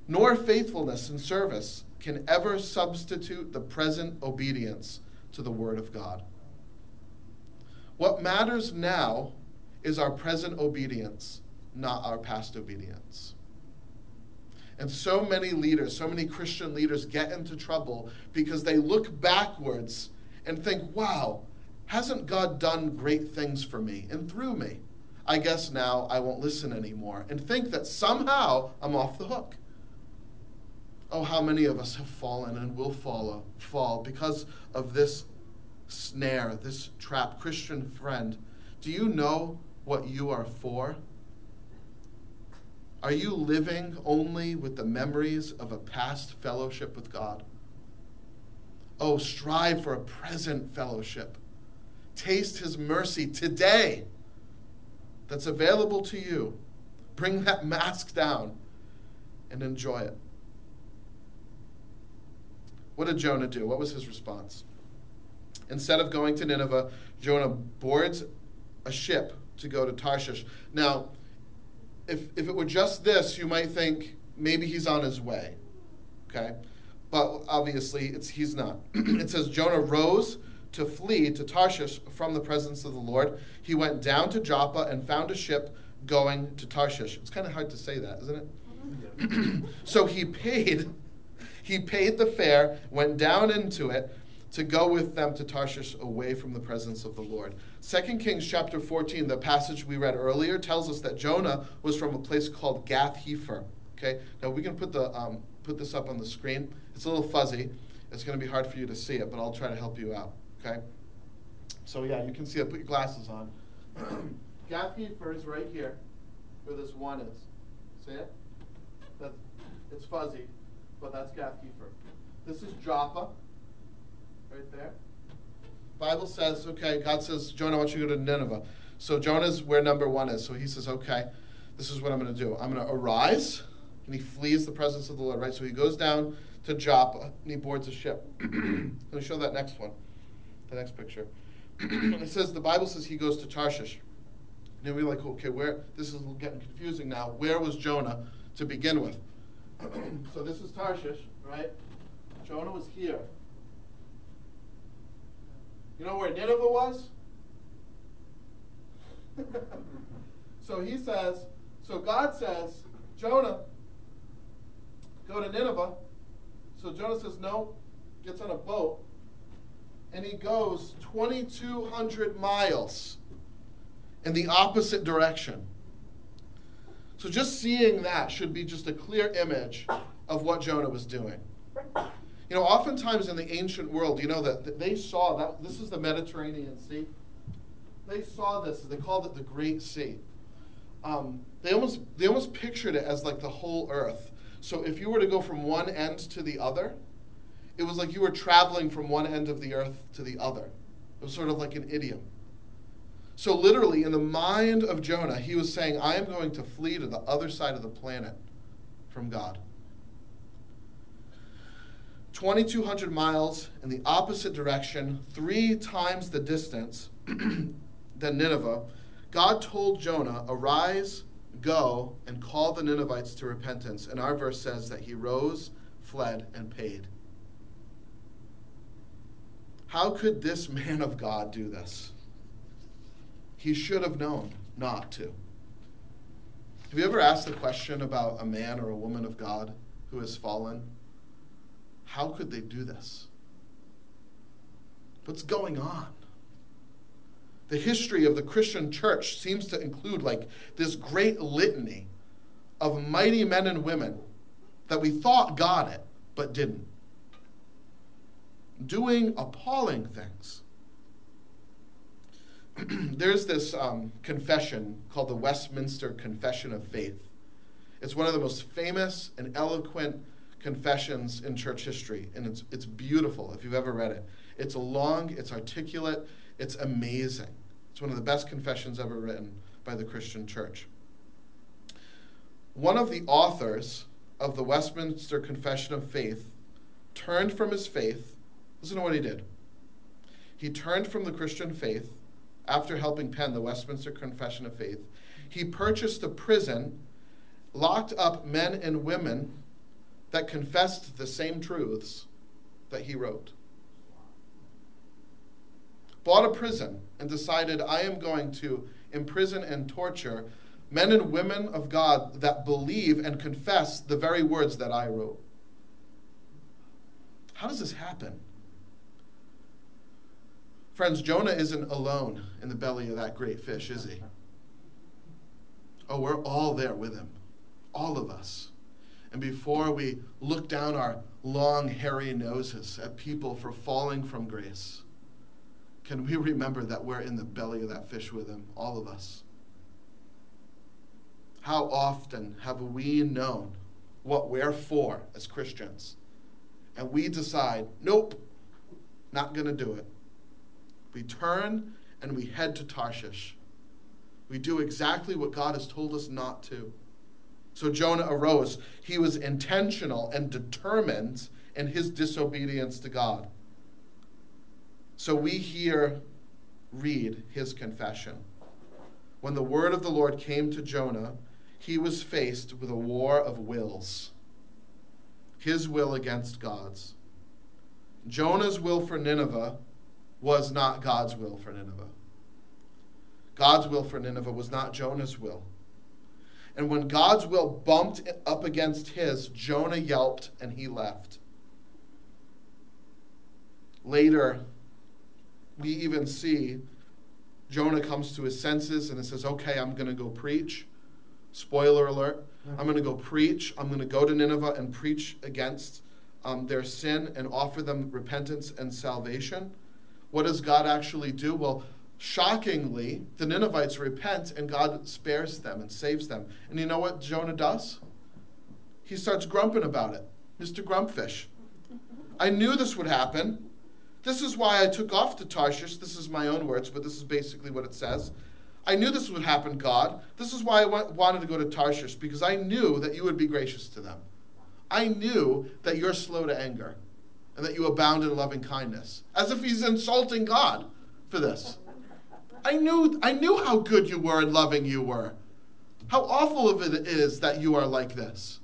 nor 0.08 0.36
faithfulness 0.36 1.10
in 1.10 1.18
service 1.18 1.84
can 2.00 2.24
ever 2.28 2.58
substitute 2.60 3.54
the 3.54 3.60
present 3.60 4.22
obedience 4.24 5.00
to 5.32 5.42
the 5.42 5.52
Word 5.52 5.78
of 5.78 5.94
God. 5.94 6.24
What 7.98 8.24
matters 8.24 8.74
now 8.74 9.32
is 9.84 10.00
our 10.00 10.12
present 10.12 10.60
obedience, 10.60 11.42
not 11.76 12.04
our 12.06 12.18
past 12.18 12.56
obedience. 12.56 13.36
And 14.80 14.90
so 14.90 15.24
many 15.24 15.52
leaders, 15.52 15.96
so 15.96 16.08
many 16.08 16.26
Christian 16.26 16.74
leaders 16.74 17.06
get 17.06 17.32
into 17.32 17.56
trouble 17.56 18.10
because 18.34 18.64
they 18.64 18.78
look 18.78 19.20
backwards 19.22 20.10
and 20.46 20.64
think, 20.64 20.96
wow, 20.96 21.42
hasn't 21.86 22.26
God 22.26 22.60
done 22.60 22.96
great 22.96 23.30
things 23.30 23.64
for 23.64 23.80
me 23.80 24.08
and 24.10 24.30
through 24.30 24.56
me? 24.56 24.80
I 25.28 25.38
guess 25.38 25.72
now 25.72 26.08
I 26.10 26.20
won't 26.20 26.40
listen 26.40 26.74
anymore, 26.74 27.26
and 27.30 27.40
think 27.40 27.70
that 27.72 27.86
somehow 27.86 28.72
I'm 28.82 28.96
off 28.96 29.20
the 29.20 29.28
hook. 29.28 29.56
Oh, 31.12 31.24
how 31.24 31.42
many 31.42 31.66
of 31.66 31.80
us 31.80 31.96
have 31.96 32.08
fallen 32.08 32.58
and 32.58 32.76
will 32.76 32.94
follow, 32.94 33.44
fall 33.60 34.02
because 34.02 34.46
of 34.74 34.94
this 34.94 35.26
snare, 35.90 36.58
this 36.62 36.90
trap. 37.00 37.40
Christian 37.40 37.92
friend, 37.92 38.38
do 38.82 38.92
you 38.92 39.10
know 39.10 39.60
what 39.86 40.08
you 40.08 40.30
are 40.30 40.46
for? 40.46 40.96
Are 43.04 43.12
you 43.12 43.34
living 43.34 43.98
only 44.06 44.56
with 44.56 44.76
the 44.76 44.86
memories 44.86 45.54
of 45.54 45.72
a 45.72 45.78
past 45.78 46.34
fellowship 46.42 46.96
with 46.96 47.12
God? 47.12 47.44
Oh, 49.00 49.18
strive 49.18 49.84
for 49.84 49.94
a 49.94 50.00
present 50.00 50.74
fellowship. 50.76 51.38
Taste 52.16 52.60
his 52.60 52.78
mercy 52.78 53.26
today 53.26 54.06
that's 55.28 55.48
available 55.48 56.02
to 56.04 56.20
you. 56.20 56.58
Bring 57.16 57.44
that 57.46 57.66
mask 57.66 58.14
down 58.14 58.56
and 59.50 59.64
enjoy 59.64 60.00
it. 60.00 60.18
What 62.96 63.08
did 63.08 63.18
Jonah 63.18 63.48
do? 63.48 63.66
What 63.66 63.80
was 63.80 63.92
his 63.92 64.08
response? 64.08 64.64
Instead 65.72 66.00
of 66.00 66.12
going 66.12 66.36
to 66.36 66.46
Nineveh, 66.46 66.92
Jonah 67.20 67.50
boards 67.50 68.24
a 68.86 68.92
ship 68.92 69.36
to 69.62 69.68
go 69.68 69.86
to 69.86 69.92
Tarshish. 69.92 70.46
Now, 70.74 71.10
if, 72.08 72.22
if 72.36 72.48
it 72.48 72.56
were 72.56 72.66
just 72.66 73.04
this, 73.04 73.38
you 73.38 73.48
might 73.48 73.72
think 73.72 74.16
maybe 74.38 74.66
he's 74.66 74.88
on 74.88 75.04
his 75.04 75.22
way. 75.22 75.56
Okay? 76.30 76.56
But 77.10 77.42
obviously, 77.48 78.08
it's, 78.08 78.30
he's 78.30 78.56
not. 78.56 78.78
it 78.94 79.30
says 79.30 79.50
Jonah 79.50 79.82
rose 79.82 80.38
to 80.74 80.86
flee 80.86 81.32
to 81.32 81.44
Tarshish 81.44 82.00
from 82.16 82.34
the 82.34 82.40
presence 82.40 82.86
of 82.86 82.94
the 82.94 83.00
Lord. 83.00 83.40
He 83.62 83.76
went 83.76 84.02
down 84.02 84.30
to 84.30 84.40
Joppa 84.40 84.84
and 84.90 85.06
found 85.06 85.30
a 85.32 85.36
ship 85.36 85.76
going 86.06 86.56
to 86.56 86.66
Tarshish. 86.66 87.18
It's 87.18 87.30
kind 87.30 87.46
of 87.46 87.54
hard 87.54 87.70
to 87.70 87.78
say 87.78 88.00
that, 88.00 88.20
isn't 88.24 88.38
it? 88.38 89.64
so 89.84 90.06
he 90.06 90.26
paid 90.26 90.90
he 91.64 91.80
paid 91.80 92.18
the 92.18 92.26
fare, 92.26 92.80
went 92.90 93.18
down 93.18 93.52
into 93.52 93.92
it 93.92 94.10
to 94.54 94.64
go 94.64 94.88
with 94.88 95.16
them 95.16 95.34
to 95.36 95.44
Tarshish 95.44 95.96
away 96.02 96.34
from 96.34 96.54
the 96.54 96.60
presence 96.60 97.06
of 97.06 97.16
the 97.16 97.22
Lord. 97.22 97.56
2 97.82 98.18
Kings 98.18 98.48
chapter 98.48 98.80
14, 98.80 99.28
the 99.28 99.38
passage 99.38 99.86
we 99.86 99.98
read 99.98 100.16
earlier, 100.16 100.60
tells 100.60 100.90
us 100.90 101.00
that 101.02 101.18
Jonah 101.18 101.66
was 101.82 101.98
from 101.98 102.14
a 102.14 102.20
place 102.20 102.48
called 102.48 102.86
Gath 102.86 103.18
Hepher. 103.18 103.64
Okay, 103.98 104.22
now 104.42 104.50
we 104.50 104.62
can 104.62 104.76
put 104.76 104.92
the 104.92 105.12
um, 105.18 105.40
put 105.64 105.78
this 105.78 105.94
up 105.94 106.10
on 106.10 106.18
the 106.18 106.26
screen. 106.26 106.74
It's 106.96 107.06
a 107.06 107.10
little 107.10 107.28
fuzzy. 107.28 107.70
It's 108.12 108.24
going 108.24 108.40
to 108.40 108.44
be 108.44 108.50
hard 108.50 108.68
for 108.68 108.78
you 108.78 108.86
to 108.86 108.96
see 108.96 109.16
it, 109.16 109.32
but 109.32 109.40
I'll 109.40 109.54
try 109.54 109.68
to 109.68 109.76
help 109.76 109.98
you 109.98 110.14
out. 110.14 110.34
Okay. 110.64 110.80
So 111.86 112.04
yeah, 112.04 112.24
you 112.24 112.34
can 112.34 112.46
see 112.46 112.60
it. 112.60 112.70
Put 112.70 112.80
your 112.80 112.88
glasses 112.88 113.30
on. 113.30 113.50
Gath 114.70 114.98
Hepher 114.98 115.36
is 115.36 115.46
right 115.46 115.68
here, 115.74 115.98
where 116.66 116.78
this 116.78 116.94
one 116.94 117.22
is. 117.22 117.40
See 118.06 118.14
it? 118.14 118.32
That's, 119.20 119.36
it's 119.92 120.06
fuzzy, 120.06 120.48
but 121.00 121.12
that's 121.12 121.32
Gath 121.36 121.54
Hepher. 121.64 121.90
This 122.46 122.62
is 122.64 122.74
Joppa, 122.84 123.28
right 124.52 124.72
there. 124.72 124.94
Bible 126.02 126.26
says, 126.26 126.66
okay, 126.66 127.00
God 127.00 127.22
says, 127.22 127.52
Jonah, 127.52 127.76
I 127.76 127.78
want 127.78 127.94
you 127.94 128.02
to 128.02 128.08
go 128.08 128.16
to 128.16 128.20
Nineveh. 128.20 128.64
So 128.98 129.20
Jonah's 129.20 129.62
where 129.62 129.84
number 129.84 130.10
one 130.10 130.30
is. 130.30 130.44
So 130.44 130.54
he 130.54 130.66
says, 130.66 130.88
okay, 130.88 131.26
this 131.78 131.92
is 131.92 132.02
what 132.02 132.12
I'm 132.12 132.20
going 132.20 132.34
to 132.34 132.40
do. 132.40 132.58
I'm 132.60 132.74
going 132.74 132.84
to 132.84 132.92
arise, 132.92 133.62
and 134.08 134.16
he 134.16 134.20
flees 134.20 134.66
the 134.66 134.72
presence 134.72 135.12
of 135.12 135.18
the 135.18 135.24
Lord, 135.24 135.40
right? 135.40 135.54
So 135.54 135.64
he 135.64 135.70
goes 135.70 135.96
down 135.96 136.36
to 136.66 136.74
Joppa, 136.74 137.32
and 137.44 137.52
he 137.52 137.56
boards 137.56 137.88
a 137.88 137.92
ship. 137.92 138.28
Let 138.42 138.52
me 138.52 139.22
show 139.22 139.38
that 139.38 139.54
next 139.54 139.80
one, 139.80 139.92
the 140.72 140.76
next 140.76 140.98
picture. 140.98 141.28
it 141.80 142.30
says, 142.30 142.52
the 142.52 142.60
Bible 142.60 142.88
says 142.88 143.06
he 143.06 143.16
goes 143.16 143.38
to 143.38 143.48
Tarshish. 143.48 144.00
And 144.84 144.96
we're 144.96 145.06
like, 145.06 145.24
okay, 145.24 145.50
where, 145.50 145.82
this 145.98 146.16
is 146.16 146.22
getting 146.40 146.62
confusing 146.62 147.10
now. 147.10 147.36
Where 147.38 147.60
was 147.60 147.76
Jonah 147.76 148.26
to 148.56 148.66
begin 148.66 149.02
with? 149.02 149.18
so 150.34 150.42
this 150.42 150.62
is 150.62 150.72
Tarshish, 150.72 151.20
right? 151.46 151.70
Jonah 152.48 152.72
was 152.72 152.88
here. 152.96 153.20
You 156.02 156.08
know 156.08 156.18
where 156.18 156.34
Nineveh 156.34 156.58
was? 156.68 157.10
so 160.68 160.82
he 160.82 160.98
says, 160.98 161.46
so 161.84 162.00
God 162.00 162.36
says, 162.36 162.74
Jonah, 163.20 163.60
go 165.28 165.44
to 165.44 165.52
Nineveh. 165.52 165.94
So 166.82 166.92
Jonah 166.92 167.20
says, 167.20 167.38
no, 167.40 167.76
gets 168.26 168.42
on 168.42 168.50
a 168.50 168.56
boat, 168.56 168.98
and 170.12 170.26
he 170.26 170.38
goes 170.38 170.96
2,200 171.14 172.36
miles 172.40 173.18
in 174.26 174.34
the 174.34 174.48
opposite 174.48 175.04
direction. 175.04 175.68
So 177.18 177.30
just 177.30 177.62
seeing 177.62 178.02
that 178.02 178.32
should 178.32 178.54
be 178.54 178.64
just 178.64 178.88
a 178.88 178.94
clear 178.94 179.28
image 179.34 179.86
of 180.28 180.42
what 180.42 180.62
Jonah 180.62 180.90
was 180.90 181.06
doing. 181.06 181.40
You 182.52 182.58
know, 182.58 182.64
oftentimes 182.64 183.30
in 183.30 183.38
the 183.38 183.50
ancient 183.50 183.90
world, 183.90 184.22
you 184.22 184.28
know, 184.28 184.42
that 184.42 184.78
they 184.78 184.94
saw 184.94 185.38
that 185.38 185.64
this 185.64 185.80
is 185.80 185.90
the 185.90 185.98
Mediterranean 185.98 186.78
Sea. 186.78 187.06
They 188.10 188.24
saw 188.24 188.60
this, 188.60 188.82
they 188.82 188.98
called 188.98 189.26
it 189.26 189.36
the 189.36 189.44
Great 189.44 189.82
Sea. 189.82 190.18
Um, 191.06 191.40
they 191.62 191.72
almost 191.72 192.02
they 192.18 192.28
almost 192.28 192.52
pictured 192.52 192.96
it 192.96 193.06
as 193.06 193.24
like 193.24 193.40
the 193.40 193.48
whole 193.48 193.88
earth. 193.90 194.32
So 194.60 194.84
if 194.84 195.00
you 195.00 195.10
were 195.10 195.22
to 195.22 195.28
go 195.28 195.42
from 195.42 195.64
one 195.64 195.88
end 195.88 196.20
to 196.32 196.44
the 196.44 196.60
other, 196.60 196.94
it 197.78 197.84
was 197.84 197.96
like 197.96 198.14
you 198.14 198.20
were 198.20 198.32
traveling 198.32 198.90
from 198.90 199.08
one 199.08 199.28
end 199.28 199.48
of 199.48 199.62
the 199.62 199.74
earth 199.74 199.98
to 200.16 200.22
the 200.22 200.38
other. 200.38 200.66
It 200.66 201.24
was 201.24 201.34
sort 201.34 201.48
of 201.48 201.58
like 201.58 201.76
an 201.76 201.90
idiom. 201.90 202.20
So 203.38 203.56
literally, 203.56 204.04
in 204.04 204.12
the 204.12 204.20
mind 204.20 204.84
of 204.84 205.02
Jonah, 205.02 205.40
he 205.40 205.56
was 205.56 205.74
saying, 205.74 206.02
I 206.02 206.16
am 206.16 206.26
going 206.26 206.52
to 206.52 206.64
flee 206.64 206.98
to 206.98 207.08
the 207.08 207.20
other 207.20 207.48
side 207.48 207.76
of 207.76 207.82
the 207.82 207.88
planet 207.88 208.36
from 209.08 209.30
God. 209.30 209.58
2,200 212.34 213.12
miles 213.12 213.70
in 213.84 213.90
the 213.90 214.02
opposite 214.06 214.54
direction, 214.54 215.20
three 215.32 215.76
times 215.76 216.30
the 216.30 216.40
distance 216.40 217.10
than 217.28 217.76
Nineveh, 218.22 218.84
God 219.32 219.62
told 219.62 220.00
Jonah, 220.00 220.46
Arise, 220.48 221.24
go, 221.62 222.16
and 222.28 222.42
call 222.42 222.74
the 222.74 222.84
Ninevites 222.84 223.36
to 223.36 223.46
repentance. 223.46 224.08
And 224.08 224.20
our 224.20 224.36
verse 224.36 224.62
says 224.62 224.90
that 224.90 225.02
he 225.02 225.14
rose, 225.14 225.72
fled, 226.04 226.48
and 226.54 226.70
paid. 226.70 227.08
How 229.88 230.12
could 230.12 230.42
this 230.42 230.70
man 230.70 231.02
of 231.02 231.18
God 231.18 231.52
do 231.52 231.70
this? 231.70 232.12
He 233.58 233.74
should 233.74 234.04
have 234.04 234.20
known 234.20 234.54
not 234.78 235.12
to. 235.14 235.34
Have 236.90 237.00
you 237.00 237.06
ever 237.06 237.20
asked 237.20 237.48
the 237.48 237.54
question 237.54 238.02
about 238.02 238.42
a 238.42 238.46
man 238.46 238.80
or 238.80 238.90
a 238.90 238.96
woman 238.96 239.26
of 239.26 239.38
God 239.38 239.74
who 240.10 240.20
has 240.20 240.36
fallen? 240.36 240.82
How 242.12 242.28
could 242.28 242.52
they 242.52 242.60
do 242.60 242.84
this? 242.84 243.28
What's 245.24 245.44
going 245.44 245.80
on? 245.80 246.08
The 247.70 247.78
history 247.78 248.26
of 248.26 248.36
the 248.36 248.42
Christian 248.42 248.92
church 248.92 249.40
seems 249.40 249.66
to 249.68 249.80
include 249.80 250.22
like 250.22 250.50
this 250.76 250.98
great 250.98 251.40
litany 251.40 252.08
of 252.82 253.02
mighty 253.08 253.46
men 253.46 253.66
and 253.66 253.86
women 253.86 254.20
that 254.90 255.00
we 255.00 255.10
thought 255.10 255.56
got 255.56 255.90
it 255.90 256.06
but 256.36 256.52
didn't. 256.52 256.86
Doing 258.88 259.34
appalling 259.38 260.06
things. 260.08 260.64
There's 263.18 263.46
this 263.46 263.74
um, 263.74 264.12
confession 264.22 265.02
called 265.14 265.30
the 265.30 265.36
Westminster 265.36 266.10
Confession 266.10 266.74
of 266.74 266.86
Faith. 266.88 267.30
It's 268.02 268.18
one 268.18 268.28
of 268.28 268.34
the 268.34 268.40
most 268.40 268.64
famous 268.72 269.30
and 269.38 269.56
eloquent 269.56 270.22
confessions 270.62 271.42
in 271.42 271.56
church 271.56 271.84
history, 271.84 272.30
and 272.36 272.46
it's, 272.46 272.64
it's 272.72 272.86
beautiful 272.86 273.54
if 273.54 273.64
you've 273.64 273.74
ever 273.74 273.94
read 273.94 274.12
it. 274.12 274.26
It's 274.58 274.76
long, 274.76 275.36
it's 275.38 275.52
articulate, 275.52 276.28
it's 276.60 276.76
amazing. 276.76 277.48
It's 277.92 278.02
one 278.02 278.12
of 278.12 278.16
the 278.16 278.22
best 278.22 278.48
confessions 278.48 279.00
ever 279.00 279.20
written 279.20 279.54
by 279.84 279.96
the 279.96 280.04
Christian 280.04 280.46
church. 280.46 280.88
One 282.74 282.98
of 282.98 283.10
the 283.10 283.24
authors 283.28 284.06
of 284.40 284.56
the 284.56 284.64
Westminster 284.64 285.40
Confession 285.40 285.94
of 285.94 286.10
Faith 286.10 286.46
turned 287.16 287.54
from 287.54 287.72
his 287.72 287.88
faith. 287.88 288.36
Listen 288.82 288.98
to 288.98 289.04
what 289.04 289.14
he 289.14 289.20
did. 289.20 289.44
He 290.58 290.70
turned 290.70 291.08
from 291.08 291.24
the 291.24 291.32
Christian 291.32 291.74
faith 291.74 292.12
after 292.68 292.96
helping 292.96 293.32
pen 293.32 293.54
the 293.54 293.62
Westminster 293.62 294.12
Confession 294.12 294.66
of 294.66 294.76
Faith. 294.76 295.00
He 295.50 295.66
purchased 295.66 296.24
a 296.24 296.30
prison, 296.30 297.00
locked 297.74 298.14
up 298.18 298.46
men 298.46 298.76
and 298.76 299.04
women 299.04 299.52
that 300.32 300.48
confessed 300.48 301.18
the 301.18 301.28
same 301.28 301.62
truths 301.62 302.26
that 302.90 303.04
he 303.04 303.16
wrote. 303.16 303.52
Bought 306.24 306.46
a 306.46 306.54
prison 306.54 307.02
and 307.20 307.30
decided, 307.30 307.82
I 307.82 308.02
am 308.02 308.20
going 308.20 308.52
to 308.54 308.88
imprison 309.12 309.64
and 309.64 309.90
torture 309.90 310.46
men 310.90 311.12
and 311.12 311.32
women 311.32 311.70
of 311.70 311.90
God 311.90 312.42
that 312.42 312.66
believe 312.66 313.20
and 313.20 313.40
confess 313.40 314.02
the 314.02 314.18
very 314.18 314.44
words 314.44 314.78
that 314.78 314.92
I 314.92 315.08
wrote. 315.08 315.40
How 317.54 317.68
does 317.68 317.80
this 317.80 317.94
happen? 317.94 318.40
Friends, 320.96 321.22
Jonah 321.22 321.52
isn't 321.52 321.90
alone 321.90 322.44
in 322.62 322.70
the 322.70 322.76
belly 322.76 323.10
of 323.10 323.16
that 323.16 323.36
great 323.36 323.62
fish, 323.62 323.90
is 323.90 324.04
he? 324.04 324.22
Oh, 326.10 326.20
we're 326.20 326.42
all 326.44 326.74
there 326.74 326.94
with 326.94 327.16
him, 327.16 327.30
all 327.94 328.18
of 328.18 328.30
us. 328.30 328.71
And 329.32 329.40
before 329.40 329.92
we 329.92 330.20
look 330.42 330.68
down 330.68 330.96
our 330.96 331.18
long, 331.44 331.88
hairy 331.88 332.34
noses 332.34 333.00
at 333.00 333.16
people 333.16 333.56
for 333.56 333.72
falling 333.72 334.24
from 334.24 334.48
grace, 334.48 335.02
can 336.04 336.26
we 336.26 336.36
remember 336.36 336.84
that 336.84 337.04
we're 337.04 337.22
in 337.22 337.36
the 337.36 337.44
belly 337.44 337.82
of 337.84 337.90
that 337.90 338.10
fish 338.10 338.34
with 338.34 338.48
him, 338.48 338.66
all 338.76 339.00
of 339.00 339.08
us? 339.08 339.44
How 341.62 341.86
often 341.86 342.56
have 342.62 342.82
we 342.82 343.22
known 343.22 343.72
what 344.24 344.50
we're 344.50 344.74
for 344.74 345.22
as 345.36 345.48
Christians? 345.48 346.18
And 346.98 347.10
we 347.12 347.30
decide, 347.30 347.88
nope, 348.02 348.42
not 349.32 349.54
going 349.54 349.68
to 349.68 349.86
do 349.86 349.94
it. 349.94 350.06
We 351.14 351.24
turn 351.24 351.94
and 352.22 352.36
we 352.36 352.46
head 352.46 352.76
to 352.78 352.84
Tarshish. 352.84 353.56
We 354.50 354.58
do 354.58 354.80
exactly 354.80 355.36
what 355.36 355.54
God 355.54 355.76
has 355.76 355.88
told 355.88 356.14
us 356.14 356.28
not 356.28 356.64
to. 356.64 356.92
So 357.74 357.92
Jonah 357.92 358.28
arose. 358.30 358.78
He 359.02 359.18
was 359.18 359.38
intentional 359.38 360.30
and 360.32 360.50
determined 360.50 361.50
in 361.76 361.88
his 361.88 362.10
disobedience 362.10 363.00
to 363.00 363.10
God. 363.10 363.48
So 365.18 365.36
we 365.36 365.52
here 365.52 366.22
read 366.92 367.44
his 367.52 367.74
confession. 367.74 368.38
When 369.40 369.54
the 369.54 369.64
word 369.64 369.94
of 369.94 370.04
the 370.04 370.10
Lord 370.10 370.38
came 370.38 370.72
to 370.72 370.82
Jonah, 370.82 371.34
he 371.80 371.98
was 371.98 372.22
faced 372.22 372.74
with 372.74 372.90
a 372.90 372.96
war 372.96 373.40
of 373.40 373.60
wills 373.60 374.32
his 375.62 375.88
will 375.88 376.16
against 376.16 376.60
God's. 376.60 377.14
Jonah's 378.28 378.80
will 378.80 379.06
for 379.06 379.18
Nineveh 379.18 379.78
was 380.42 380.72
not 380.72 381.04
God's 381.04 381.36
will 381.36 381.58
for 381.58 381.72
Nineveh. 381.72 382.08
God's 383.56 383.88
will 383.88 384.04
for 384.04 384.20
Nineveh 384.20 384.52
was 384.52 384.72
not 384.72 384.92
Jonah's 384.92 385.40
will. 385.40 385.62
And 386.76 386.90
when 386.90 387.08
God's 387.08 387.46
will 387.46 387.68
bumped 387.70 388.22
up 388.46 388.64
against 388.64 389.10
his, 389.10 389.50
Jonah 389.50 389.98
yelped 389.98 390.52
and 390.62 390.72
he 390.72 390.88
left. 390.88 391.40
Later, 394.04 394.62
we 395.78 395.90
even 395.90 396.26
see 396.26 396.80
Jonah 397.70 398.02
comes 398.02 398.36
to 398.36 398.44
his 398.44 398.60
senses 398.60 399.10
and 399.10 399.20
he 399.20 399.26
says, 399.26 399.46
Okay, 399.46 399.80
I'm 399.80 399.94
going 399.94 400.08
to 400.08 400.14
go 400.14 400.30
preach. 400.30 400.88
Spoiler 401.52 402.08
alert. 402.08 402.46
I'm 402.78 402.86
going 402.86 402.98
to 402.98 403.02
go 403.02 403.16
preach. 403.16 403.74
I'm 403.78 403.88
going 403.88 404.00
to 404.00 404.06
go 404.06 404.26
to 404.26 404.34
Nineveh 404.34 404.74
and 404.74 404.94
preach 404.94 405.38
against 405.44 406.04
um, 406.46 406.68
their 406.68 406.84
sin 406.84 407.34
and 407.36 407.48
offer 407.52 407.82
them 407.82 408.10
repentance 408.12 408.74
and 408.78 408.94
salvation. 408.94 409.72
What 410.32 410.46
does 410.46 410.62
God 410.62 410.86
actually 410.86 411.32
do? 411.32 411.56
Well, 411.56 411.84
shockingly, 412.22 413.20
the 413.38 413.48
Ninevites 413.48 413.98
repent 413.98 414.52
and 414.52 414.70
God 414.70 415.08
spares 415.08 415.58
them 415.58 415.82
and 415.82 415.92
saves 415.92 416.28
them. 416.28 416.46
And 416.70 416.80
you 416.80 416.86
know 416.86 417.00
what 417.00 417.20
Jonah 417.20 417.54
does? 417.54 418.00
He 419.04 419.18
starts 419.18 419.48
grumping 419.48 419.84
about 419.84 420.14
it. 420.14 420.24
Mr. 420.60 420.84
Grumpfish. 420.84 421.46
I 422.40 422.52
knew 422.52 422.76
this 422.76 422.96
would 422.96 423.08
happen. 423.08 423.68
This 424.22 424.44
is 424.44 424.56
why 424.56 424.84
I 424.84 424.88
took 424.88 425.12
off 425.12 425.36
to 425.38 425.46
Tarshish. 425.46 425.98
This 425.98 426.16
is 426.16 426.30
my 426.30 426.48
own 426.48 426.68
words, 426.68 426.92
but 426.92 427.04
this 427.04 427.16
is 427.16 427.24
basically 427.24 427.72
what 427.72 427.86
it 427.86 427.94
says. 427.96 428.30
I 428.86 428.96
knew 428.96 429.10
this 429.10 429.32
would 429.32 429.42
happen, 429.42 429.80
God. 429.80 430.22
This 430.38 430.54
is 430.54 430.64
why 430.64 430.84
I 430.84 430.86
wanted 430.86 431.42
to 431.42 431.48
go 431.48 431.58
to 431.58 431.66
Tarshish, 431.66 432.14
because 432.14 432.44
I 432.44 432.56
knew 432.56 433.00
that 433.00 433.16
you 433.16 433.24
would 433.24 433.38
be 433.38 433.48
gracious 433.48 433.88
to 433.90 434.00
them. 434.00 434.20
I 434.92 435.08
knew 435.08 435.72
that 435.82 435.98
you're 435.98 436.14
slow 436.14 436.46
to 436.46 436.60
anger 436.60 436.96
and 437.58 437.66
that 437.66 437.74
you 437.74 437.88
abound 437.88 438.24
in 438.24 438.36
loving 438.36 438.62
kindness. 438.62 439.24
As 439.36 439.50
if 439.50 439.64
he's 439.64 439.82
insulting 439.82 440.46
God 440.46 440.86
for 441.32 441.40
this. 441.40 441.80
I 442.64 442.74
knew, 442.74 443.20
I 443.22 443.34
knew 443.34 443.58
how 443.58 443.80
good 443.80 444.10
you 444.10 444.20
were 444.20 444.42
and 444.42 444.54
loving 444.54 444.86
you 444.86 445.02
were. 445.02 445.34
How 446.08 446.24
awful 446.24 446.70
of 446.70 446.82
it 446.82 447.08
is 447.08 447.40
that 447.40 447.62
you 447.62 447.76
are 447.76 447.86
like 447.88 448.16
this. 448.16 448.60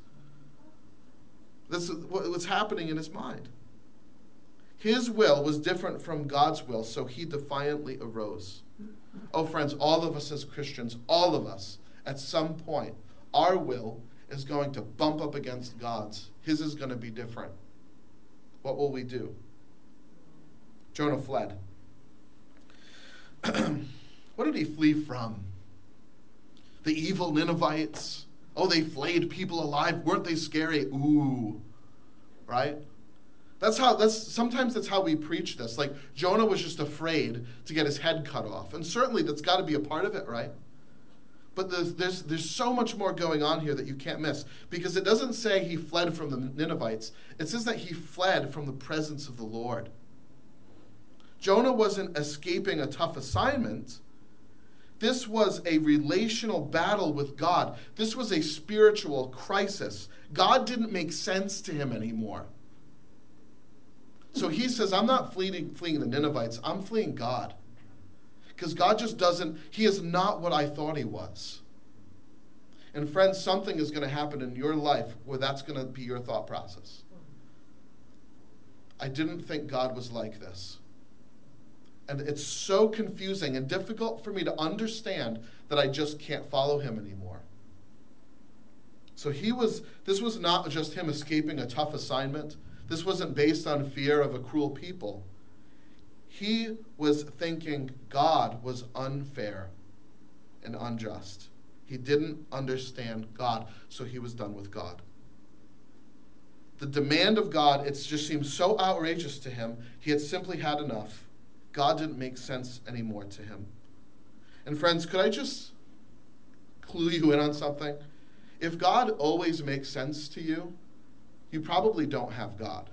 This 1.70 1.90
is 1.90 2.06
what 2.06 2.30
what's 2.30 2.46
happening 2.46 2.90
in 2.90 2.98
his 2.98 3.12
mind. 3.12 3.50
His 4.78 5.10
will 5.10 5.44
was 5.44 5.58
different 5.58 6.02
from 6.02 6.28
God's 6.28 6.64
will, 6.64 6.84
so 6.84 7.06
he 7.06 7.26
defiantly 7.26 7.98
arose. 8.00 8.62
Oh, 9.34 9.46
friends, 9.46 9.74
all 9.74 10.04
of 10.04 10.16
us 10.16 10.32
as 10.32 10.44
Christians, 10.44 10.98
all 11.08 11.36
of 11.36 11.48
us, 11.48 11.80
at 12.06 12.20
some 12.20 12.54
point, 12.54 12.94
our 13.34 13.58
will 13.58 14.00
is 14.30 14.44
going 14.44 14.72
to 14.74 14.82
bump 14.82 15.22
up 15.22 15.36
against 15.36 15.80
God's. 15.80 16.30
His 16.42 16.62
is 16.62 16.76
going 16.76 16.90
to 16.90 16.96
be 16.96 17.10
different. 17.10 17.52
What 18.62 18.78
will 18.78 18.92
we 18.92 19.04
do? 19.04 19.34
Jonah 20.94 21.18
fled. 21.18 21.58
what 24.36 24.46
did 24.46 24.56
he 24.56 24.64
flee 24.64 24.94
from? 24.94 25.44
The 26.84 26.94
evil 26.94 27.32
Ninevites. 27.32 28.26
Oh, 28.56 28.68
they 28.68 28.82
flayed 28.82 29.30
people 29.30 29.64
alive. 29.64 30.04
Weren't 30.04 30.24
they 30.24 30.36
scary? 30.36 30.86
Ooh. 30.86 31.62
Right? 32.46 32.78
That's 33.60 33.78
how 33.78 33.96
that's 33.96 34.16
sometimes 34.16 34.74
that's 34.74 34.88
how 34.88 35.02
we 35.02 35.16
preach 35.16 35.58
this. 35.58 35.78
Like 35.78 35.94
Jonah 36.16 36.46
was 36.46 36.62
just 36.62 36.80
afraid 36.80 37.46
to 37.66 37.74
get 37.74 37.86
his 37.86 37.98
head 37.98 38.26
cut 38.26 38.46
off. 38.46 38.74
And 38.74 38.86
certainly 38.86 39.24
that's 39.24 39.42
got 39.42 39.58
to 39.58 39.64
be 39.64 39.74
a 39.74 39.80
part 39.80 40.06
of 40.06 40.16
it, 40.16 40.28
right? 40.28 40.52
But 41.58 41.72
there's, 41.72 41.96
there's, 41.96 42.22
there's 42.22 42.48
so 42.48 42.72
much 42.72 42.96
more 42.96 43.12
going 43.12 43.42
on 43.42 43.62
here 43.62 43.74
that 43.74 43.88
you 43.88 43.96
can't 43.96 44.20
miss. 44.20 44.46
Because 44.70 44.96
it 44.96 45.04
doesn't 45.04 45.34
say 45.34 45.64
he 45.64 45.76
fled 45.76 46.16
from 46.16 46.30
the 46.30 46.38
Ninevites, 46.38 47.14
it 47.40 47.50
says 47.50 47.66
that 47.66 47.78
he 47.78 47.96
fled 47.96 48.54
from 48.54 48.68
the 48.68 48.74
presence 48.74 49.28
of 49.28 49.38
the 49.38 49.44
Lord. 49.44 49.90
Jonah 51.40 51.72
wasn't 51.72 52.18
escaping 52.18 52.80
a 52.80 52.88
tough 52.88 53.18
assignment. 53.18 54.00
This 55.00 55.28
was 55.28 55.62
a 55.66 55.78
relational 55.78 56.62
battle 56.62 57.14
with 57.14 57.38
God. 57.38 57.78
This 57.96 58.16
was 58.16 58.32
a 58.32 58.42
spiritual 58.42 59.28
crisis. 59.28 60.10
God 60.34 60.66
didn't 60.66 60.92
make 60.92 61.12
sense 61.12 61.62
to 61.62 61.72
him 61.72 61.92
anymore. 61.94 62.46
So 64.34 64.50
he 64.50 64.68
says, 64.68 64.94
I'm 64.94 65.06
not 65.06 65.34
fleeing, 65.34 65.74
fleeing 65.74 66.00
the 66.00 66.06
Ninevites, 66.06 66.60
I'm 66.64 66.82
fleeing 66.82 67.16
God. 67.16 67.54
Because 68.58 68.74
God 68.74 68.98
just 68.98 69.18
doesn't, 69.18 69.60
He 69.70 69.86
is 69.86 70.02
not 70.02 70.42
what 70.42 70.52
I 70.52 70.68
thought 70.68 70.98
He 70.98 71.04
was. 71.04 71.62
And 72.96 73.08
friends, 73.08 73.40
something 73.40 73.78
is 73.78 73.92
going 73.92 74.02
to 74.02 74.10
happen 74.10 74.42
in 74.42 74.56
your 74.56 74.76
life 74.76 75.14
where 75.26 75.38
that's 75.38 75.62
going 75.62 75.80
to 75.80 75.86
be 75.86 76.02
your 76.02 76.20
thought 76.20 76.48
process. 76.48 77.04
I 79.00 79.10
didn't 79.10 79.42
think 79.42 79.68
God 79.68 79.96
was 79.96 80.12
like 80.12 80.40
this. 80.40 80.80
And 82.10 82.22
it's 82.22 82.44
so 82.44 82.88
confusing 82.88 83.58
and 83.58 83.68
difficult 83.68 84.24
for 84.24 84.32
me 84.32 84.44
to 84.44 84.60
understand 84.60 85.40
that 85.70 85.78
I 85.78 85.88
just 85.88 86.20
can't 86.20 86.50
follow 86.50 86.80
him 86.80 86.98
anymore. 86.98 87.42
So 89.16 89.32
he 89.32 89.52
was, 89.52 89.82
this 90.06 90.22
was 90.22 90.40
not 90.40 90.70
just 90.70 90.94
him 90.94 91.10
escaping 91.10 91.60
a 91.60 91.66
tough 91.66 91.94
assignment. 91.94 92.56
This 92.88 93.04
wasn't 93.04 93.36
based 93.36 93.68
on 93.68 93.90
fear 93.90 94.22
of 94.22 94.36
a 94.36 94.40
cruel 94.40 94.70
people. 94.70 95.24
He 96.30 96.78
was 96.98 97.24
thinking 97.24 97.90
God 98.10 98.64
was 98.64 98.84
unfair 98.96 99.70
and 100.64 100.76
unjust. 100.80 101.48
He 101.88 101.98
didn't 101.98 102.46
understand 102.52 103.28
God, 103.34 103.68
so 103.90 104.04
he 104.04 104.20
was 104.20 104.34
done 104.34 104.54
with 104.54 104.70
God. 104.70 105.02
The 106.78 106.86
demand 106.86 107.38
of 107.40 107.50
God, 107.50 107.88
it 107.88 107.94
just 107.94 108.28
seemed 108.28 108.46
so 108.46 108.80
outrageous 108.80 109.40
to 109.40 109.50
him, 109.50 109.78
he 110.00 110.12
had 110.12 110.22
simply 110.22 110.58
had 110.58 110.80
enough. 110.80 111.27
God 111.74 111.98
didn't 111.98 112.18
make 112.18 112.38
sense 112.38 112.82
anymore 112.88 113.26
to 113.26 113.42
him. 113.42 113.66
And 114.66 114.78
friends, 114.78 115.06
could 115.06 115.20
I 115.20 115.30
just 115.30 115.72
clue 116.82 117.10
you 117.10 117.32
in 117.32 117.40
on 117.40 117.54
something? 117.54 117.96
If 118.60 118.78
God 118.78 119.12
always 119.12 119.64
makes 119.64 119.88
sense 119.88 120.28
to 120.30 120.42
you, 120.42 120.74
you 121.52 121.62
probably 121.62 122.06
don't 122.06 122.32
have 122.32 122.58
God. 122.58 122.90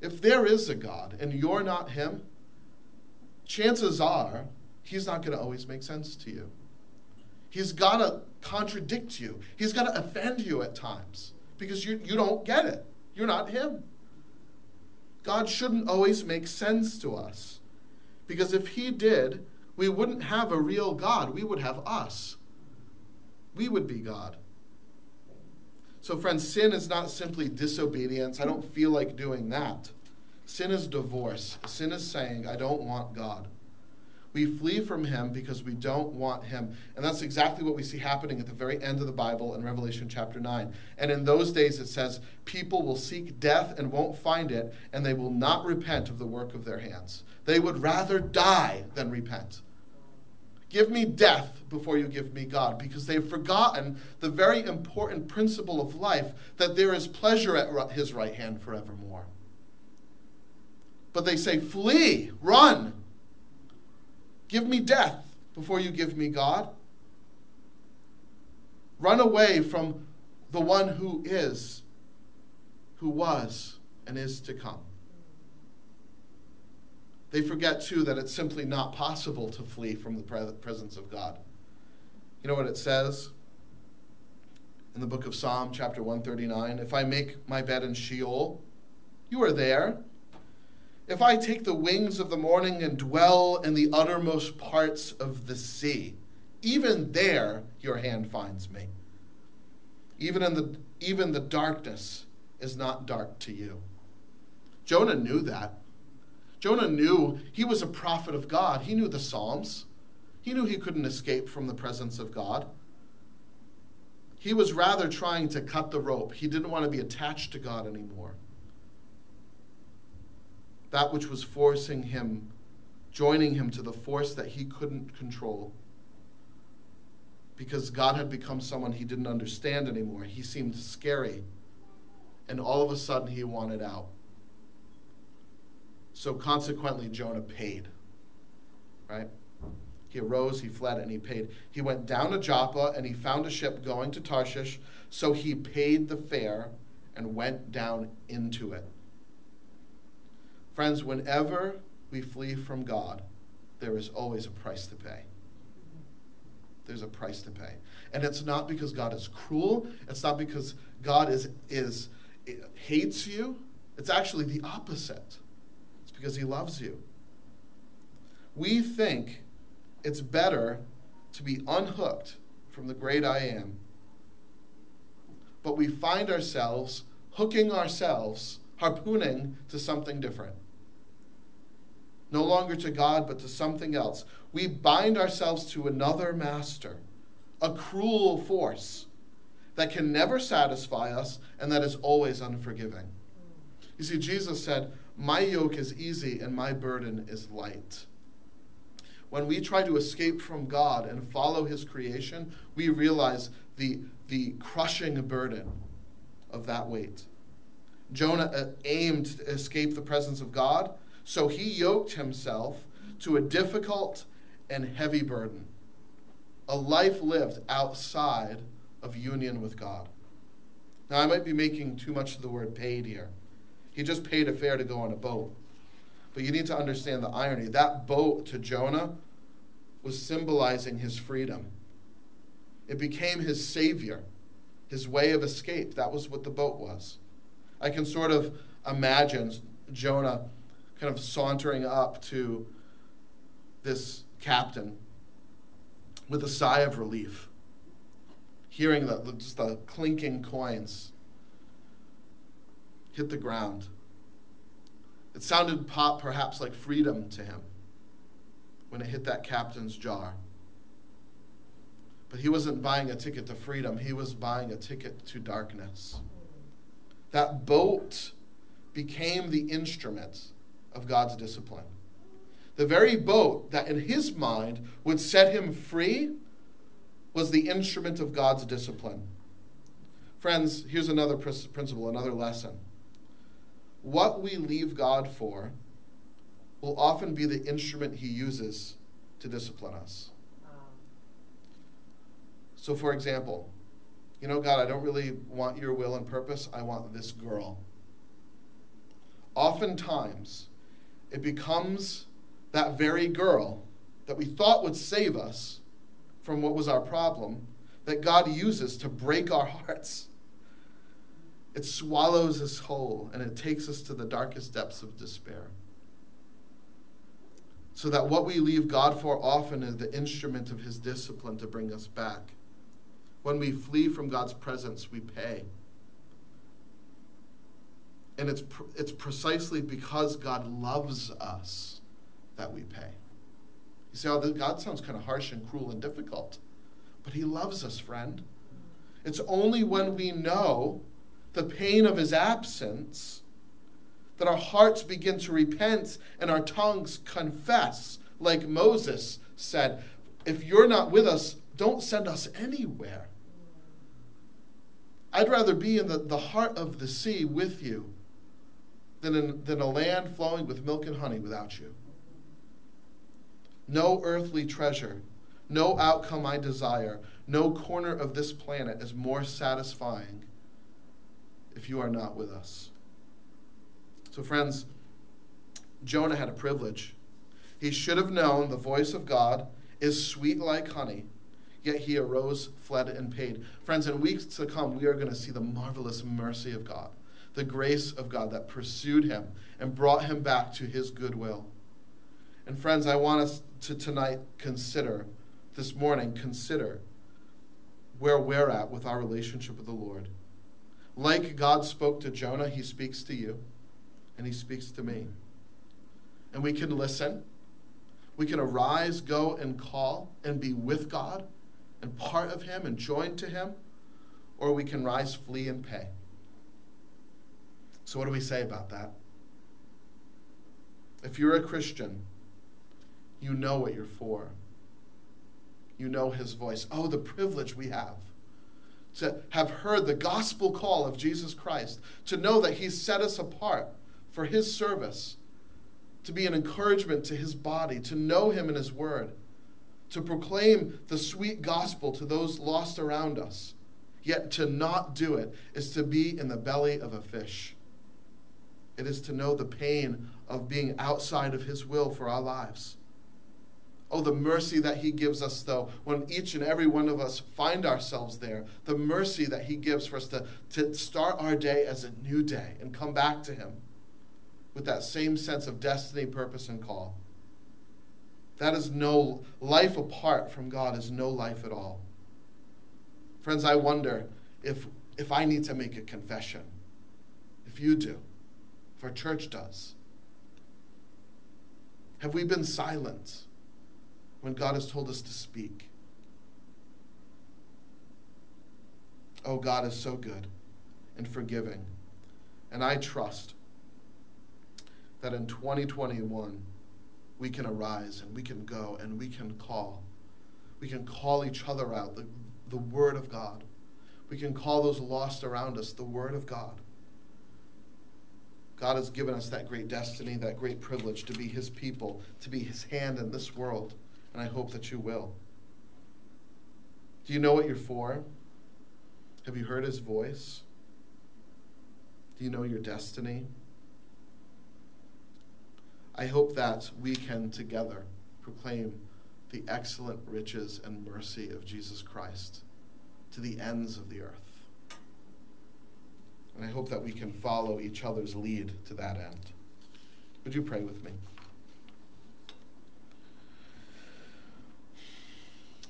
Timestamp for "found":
143.12-143.44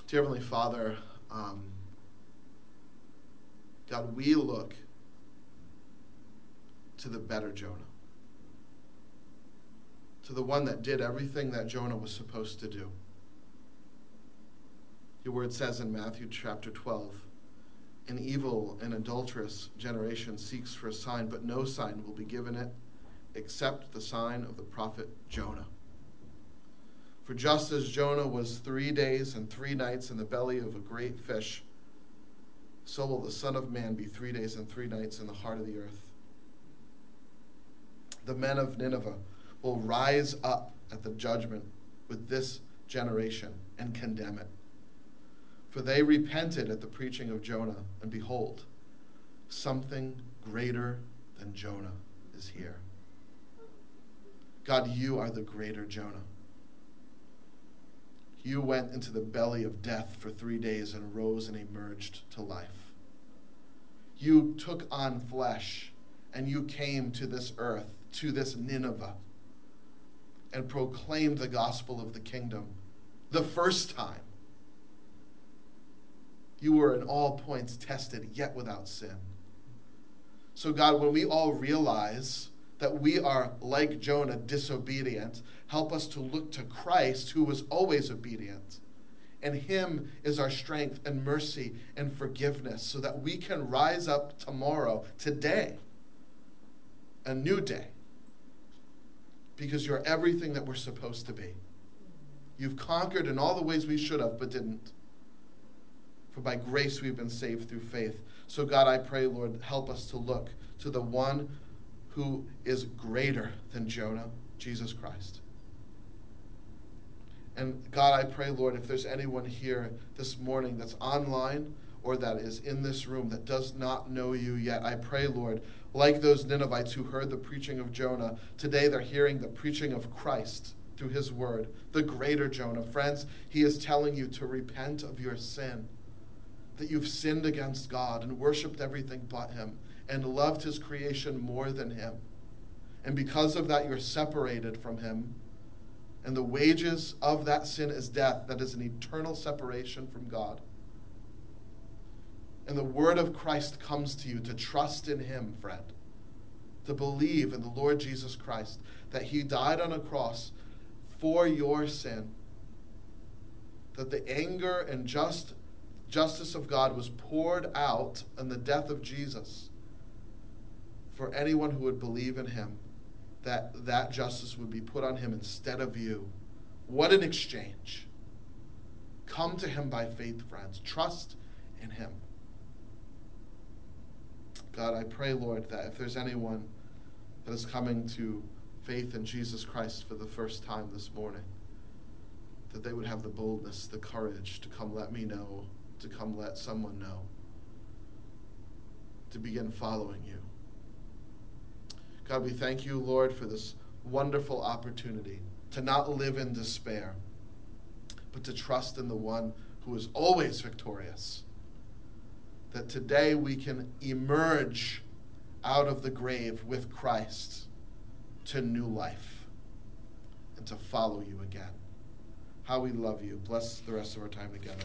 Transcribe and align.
Dear 0.09 0.23
Heavenly 0.23 0.41
Father, 0.41 0.99
um, 1.31 1.63
God, 3.89 4.15
we 4.15 4.35
look 4.35 4.75
to 6.99 7.09
the 7.09 7.19
better 7.19 7.51
Jonah, 7.51 7.75
to 10.25 10.35
the 10.35 10.43
one 10.43 10.67
that 10.67 10.83
did 10.83 11.01
everything 11.01 11.51
that 11.53 11.67
Jonah 11.67 11.97
was 11.97 12.13
supposed 12.13 12.61
to 12.61 12.69
do. 12.69 12.91
Your 15.25 15.33
word 15.33 15.53
says 15.53 15.81
in 15.81 15.91
Matthew 15.91 16.29
chapter 16.29 16.71
12 16.71 17.15
an 18.09 18.19
evil 18.19 18.79
and 18.81 18.95
adulterous 18.95 19.69
generation 19.79 20.39
seeks 20.39 20.75
for 20.75 20.89
a 20.89 20.93
sign, 20.93 21.29
but 21.29 21.45
no 21.45 21.65
sign 21.65 22.03
will 22.05 22.15
be 22.15 22.25
given 22.25 22.57
it 22.57 22.69
except 23.35 23.93
the 23.93 24.01
sign 24.01 24.43
of 24.45 24.57
the 24.57 24.63
prophet 24.63 25.09
Jonah. 25.29 25.67
For 27.25 27.35
just 27.35 27.73
as 27.73 27.91
Jonah 27.91 28.27
was 28.27 28.59
three 28.59 28.91
days 28.91 29.35
and 29.35 29.51
three 29.51 29.75
nights 29.75 30.11
in 30.11 30.17
the 30.17 30.25
belly 30.25 30.59
of 30.59 30.75
a 30.75 30.81
great 30.81 31.21
fish, 31.21 31.63
so 32.87 33.05
will 33.05 33.21
the 33.21 33.31
Son 33.31 33.55
of 33.55 33.71
Man 33.71 33.95
be 33.95 34.07
three 34.07 34.33
days 34.33 34.57
and 34.57 34.67
three 34.69 34.87
nights 34.87 35.21
in 35.21 35.27
the 35.27 35.33
heart 35.33 35.61
of 35.61 35.67
the 35.67 35.79
earth. 35.79 36.01
The 38.25 38.35
men 38.35 38.59
of 38.59 38.79
Nineveh 38.79 39.19
will 39.61 39.77
rise 39.77 40.37
up 40.43 40.73
at 40.91 41.03
the 41.03 41.11
judgment 41.11 41.65
with 42.09 42.29
this 42.29 42.61
generation 42.87 43.53
and 43.79 43.95
condemn 43.95 44.39
it. 44.39 44.49
For 45.71 45.83
they 45.83 46.03
repented 46.03 46.71
at 46.71 46.81
the 46.81 46.87
preaching 46.87 47.31
of 47.31 47.43
Jonah, 47.43 47.85
and 48.03 48.11
behold, 48.11 48.65
something 49.49 50.17
greater 50.45 50.99
than 51.39 51.55
Jonah 51.55 51.93
is 52.37 52.49
here. 52.49 52.77
God, 54.65 54.89
you 54.89 55.19
are 55.19 55.31
the 55.31 55.43
greater 55.43 55.85
Jonah. 55.85 56.25
You 58.43 58.61
went 58.61 58.93
into 58.93 59.11
the 59.11 59.21
belly 59.21 59.65
of 59.65 59.83
death 59.83 60.17
for 60.19 60.31
three 60.31 60.59
days 60.59 60.95
and 60.95 61.15
rose 61.15 61.49
and 61.49 61.57
emerged 61.57 62.31
to 62.33 62.43
life. 62.43 62.93
You 64.19 64.55
took 64.59 64.87
on 64.91 65.21
flesh 65.21 65.93
and 66.35 66.49
you 66.49 66.65
came 66.65 67.11
to 67.13 67.27
this 67.27 67.53
earth, 67.59 67.87
to 68.13 68.33
this 68.33 68.57
Nineveh, 68.57 69.15
and 70.53 70.69
proclaimed 70.69 71.39
the 71.39 71.49
gospel 71.49 72.01
of 72.01 72.13
the 72.13 72.21
kingdom 72.21 72.67
the 73.31 73.43
first 73.43 73.95
time. 73.97 74.21
You 76.61 76.75
were 76.75 76.95
in 76.95 77.03
all 77.03 77.39
points 77.39 77.77
tested, 77.77 78.31
yet 78.33 78.55
without 78.55 78.89
sin. 78.89 79.17
So, 80.55 80.73
God, 80.73 81.01
when 81.01 81.13
we 81.13 81.25
all 81.25 81.53
realize 81.53 82.49
that 82.79 83.01
we 83.01 83.19
are 83.19 83.53
like 83.61 84.01
Jonah, 84.01 84.37
disobedient, 84.37 85.43
Help 85.69 85.93
us 85.93 86.07
to 86.09 86.21
look 86.21 86.51
to 86.53 86.63
Christ, 86.65 87.31
who 87.31 87.45
was 87.45 87.65
always 87.69 88.11
obedient. 88.11 88.81
And 89.43 89.55
Him 89.55 90.11
is 90.25 90.39
our 90.39 90.51
strength 90.51 91.07
and 91.07 91.25
mercy 91.25 91.75
and 91.97 92.13
forgiveness 92.17 92.83
so 92.83 92.99
that 93.01 93.23
we 93.23 93.37
can 93.37 93.69
rise 93.69 94.09
up 94.09 94.39
tomorrow, 94.39 95.05
today, 95.19 95.77
a 97.27 97.35
new 97.35 97.61
day, 97.61 97.89
because 99.57 99.87
you're 99.87 100.03
everything 100.07 100.55
that 100.55 100.65
we're 100.65 100.75
supposed 100.75 101.27
to 101.27 101.35
be. 101.35 101.53
You've 102.59 102.77
conquered 102.77 103.27
in 103.27 103.39
all 103.39 103.55
the 103.55 103.63
ways 103.63 103.87
we 103.87 103.99
should 103.99 104.21
have, 104.21 104.39
but 104.39 104.51
didn't. 104.51 104.93
For 106.39 106.43
by 106.43 106.55
grace 106.55 107.03
we've 107.03 107.17
been 107.17 107.29
saved 107.29 107.69
through 107.69 107.81
faith. 107.81 108.21
So, 108.47 108.65
God, 108.65 108.87
I 108.87 108.97
pray, 108.97 109.27
Lord, 109.27 109.61
help 109.61 109.91
us 109.91 110.09
to 110.11 110.19
look 110.19 110.51
to 110.79 110.89
the 110.89 111.03
one 111.03 111.49
who 112.11 112.47
is 112.65 112.85
greater 112.85 113.51
than 113.73 113.89
Jonah, 113.89 114.27
Jesus 114.57 114.93
Christ. 114.93 115.41
And 117.57 117.83
God, 117.91 118.21
I 118.21 118.23
pray, 118.23 118.51
Lord, 118.51 118.77
if 118.77 118.87
there's 118.87 119.05
anyone 119.05 119.45
here 119.45 119.91
this 120.17 120.39
morning 120.39 120.79
that's 120.79 120.95
online 121.01 121.75
or 122.05 122.17
that 122.19 122.37
is 122.37 122.61
in 122.61 122.85
this 122.85 123.09
room 123.09 123.29
that 123.31 123.45
does 123.45 123.75
not 123.75 124.09
know 124.09 124.33
you 124.35 124.55
yet, 124.55 124.85
I 124.85 124.95
pray, 124.95 125.27
Lord, 125.27 125.61
like 125.93 126.21
those 126.21 126.45
Ninevites 126.45 126.93
who 126.93 127.03
heard 127.03 127.31
the 127.31 127.37
preaching 127.37 127.81
of 127.81 127.91
Jonah, 127.91 128.39
today 128.59 128.87
they're 128.87 129.01
hearing 129.01 129.41
the 129.41 129.49
preaching 129.49 129.93
of 129.93 130.15
Christ 130.15 130.77
through 130.97 131.09
his 131.09 131.33
word, 131.33 131.67
the 131.91 132.03
greater 132.03 132.47
Jonah. 132.47 132.85
Friends, 132.85 133.27
he 133.49 133.63
is 133.63 133.85
telling 133.85 134.15
you 134.15 134.29
to 134.29 134.47
repent 134.47 135.03
of 135.03 135.19
your 135.19 135.37
sin, 135.37 135.89
that 136.79 136.91
you've 136.91 137.09
sinned 137.09 137.45
against 137.45 137.91
God 137.91 138.23
and 138.23 138.39
worshiped 138.39 138.81
everything 138.81 139.27
but 139.29 139.51
him 139.51 139.79
and 140.09 140.25
loved 140.25 140.63
his 140.63 140.79
creation 140.79 141.41
more 141.41 141.71
than 141.71 141.91
him. 141.91 142.15
And 143.05 143.15
because 143.15 143.57
of 143.57 143.69
that, 143.69 143.87
you're 143.89 143.99
separated 143.99 144.77
from 144.77 144.99
him 144.99 145.35
and 146.29 146.37
the 146.37 146.43
wages 146.43 147.15
of 147.23 147.47
that 147.47 147.67
sin 147.67 147.91
is 147.91 148.09
death. 148.09 148.47
That 148.49 148.61
is 148.61 148.75
an 148.75 148.83
eternal 148.83 149.35
separation 149.35 150.07
from 150.09 150.29
God. 150.29 150.61
And 152.67 152.77
the 152.77 152.85
word 152.85 153.17
of 153.17 153.33
Christ 153.33 153.81
comes 153.81 154.15
to 154.17 154.29
you 154.29 154.39
to 154.41 154.53
trust 154.53 155.09
in 155.09 155.19
Him, 155.19 155.55
friend, 155.61 155.83
to 156.85 156.93
believe 156.93 157.55
in 157.55 157.63
the 157.63 157.71
Lord 157.71 157.99
Jesus 157.99 158.37
Christ, 158.37 158.79
that 159.11 159.23
He 159.23 159.43
died 159.43 159.81
on 159.81 159.93
a 159.93 159.99
cross 159.99 160.53
for 161.19 161.47
your 161.47 161.87
sin, 161.87 162.31
that 163.95 164.11
the 164.11 164.29
anger 164.29 164.81
and 164.81 165.07
just 165.07 165.55
justice 166.09 166.55
of 166.55 166.69
God 166.69 166.97
was 166.97 167.09
poured 167.11 167.71
out 167.75 168.23
in 168.39 168.49
the 168.49 168.57
death 168.57 168.91
of 168.91 169.03
Jesus 169.03 169.69
for 171.15 171.35
anyone 171.35 171.71
who 171.71 171.85
would 171.85 171.99
believe 171.99 172.39
in 172.39 172.47
Him 172.47 172.79
that 173.49 173.87
that 173.87 174.11
justice 174.11 174.59
would 174.59 174.71
be 174.71 174.81
put 174.81 175.05
on 175.05 175.17
him 175.17 175.33
instead 175.33 175.81
of 175.81 175.97
you. 175.97 176.29
What 176.87 177.13
an 177.13 177.23
exchange. 177.23 178.07
Come 179.27 179.57
to 179.57 179.69
him 179.69 179.89
by 179.89 180.07
faith, 180.07 180.43
friends. 180.49 180.81
Trust 180.85 181.37
in 181.83 181.91
him. 181.91 182.11
God, 184.73 184.95
I 184.95 185.05
pray, 185.05 185.33
Lord, 185.33 185.69
that 185.71 185.87
if 185.87 185.99
there's 185.99 186.17
anyone 186.17 186.63
that 187.45 187.53
is 187.53 187.65
coming 187.65 188.07
to 188.11 188.43
faith 188.85 189.15
in 189.15 189.25
Jesus 189.25 189.65
Christ 189.65 190.07
for 190.07 190.15
the 190.15 190.27
first 190.27 190.65
time 190.65 190.89
this 190.93 191.11
morning, 191.15 191.43
that 192.73 192.85
they 192.85 192.93
would 192.93 193.07
have 193.07 193.23
the 193.23 193.29
boldness, 193.29 193.87
the 193.87 193.99
courage 193.99 194.61
to 194.61 194.69
come 194.69 194.95
let 194.95 195.11
me 195.11 195.25
know, 195.25 195.65
to 196.01 196.09
come 196.09 196.37
let 196.37 196.57
someone 196.57 196.99
know, 196.99 197.21
to 199.31 199.39
begin 199.39 199.71
following 199.71 200.23
you. 200.27 200.39
God, 202.29 202.45
we 202.45 202.51
thank 202.51 202.85
you, 202.85 202.99
Lord, 202.99 203.35
for 203.35 203.47
this 203.47 203.75
wonderful 204.05 204.63
opportunity 204.63 205.41
to 205.71 205.81
not 205.81 206.11
live 206.11 206.39
in 206.39 206.53
despair, 206.53 207.15
but 208.33 208.45
to 208.45 208.53
trust 208.53 208.99
in 208.99 209.09
the 209.09 209.17
one 209.17 209.53
who 209.85 209.95
is 209.95 210.09
always 210.13 210.61
victorious. 210.61 211.43
That 212.73 212.89
today 212.89 213.35
we 213.35 213.57
can 213.57 213.91
emerge 214.03 215.03
out 215.65 215.89
of 215.89 216.03
the 216.03 216.11
grave 216.11 216.63
with 216.65 216.95
Christ 216.95 217.67
to 218.47 218.61
new 218.61 218.87
life 218.87 219.45
and 220.57 220.67
to 220.67 220.77
follow 220.77 221.21
you 221.21 221.41
again. 221.43 221.71
How 222.65 222.81
we 222.81 222.91
love 222.91 223.25
you. 223.25 223.41
Bless 223.47 223.81
the 223.81 223.93
rest 223.93 224.17
of 224.17 224.23
our 224.23 224.29
time 224.29 224.53
together. 224.53 224.85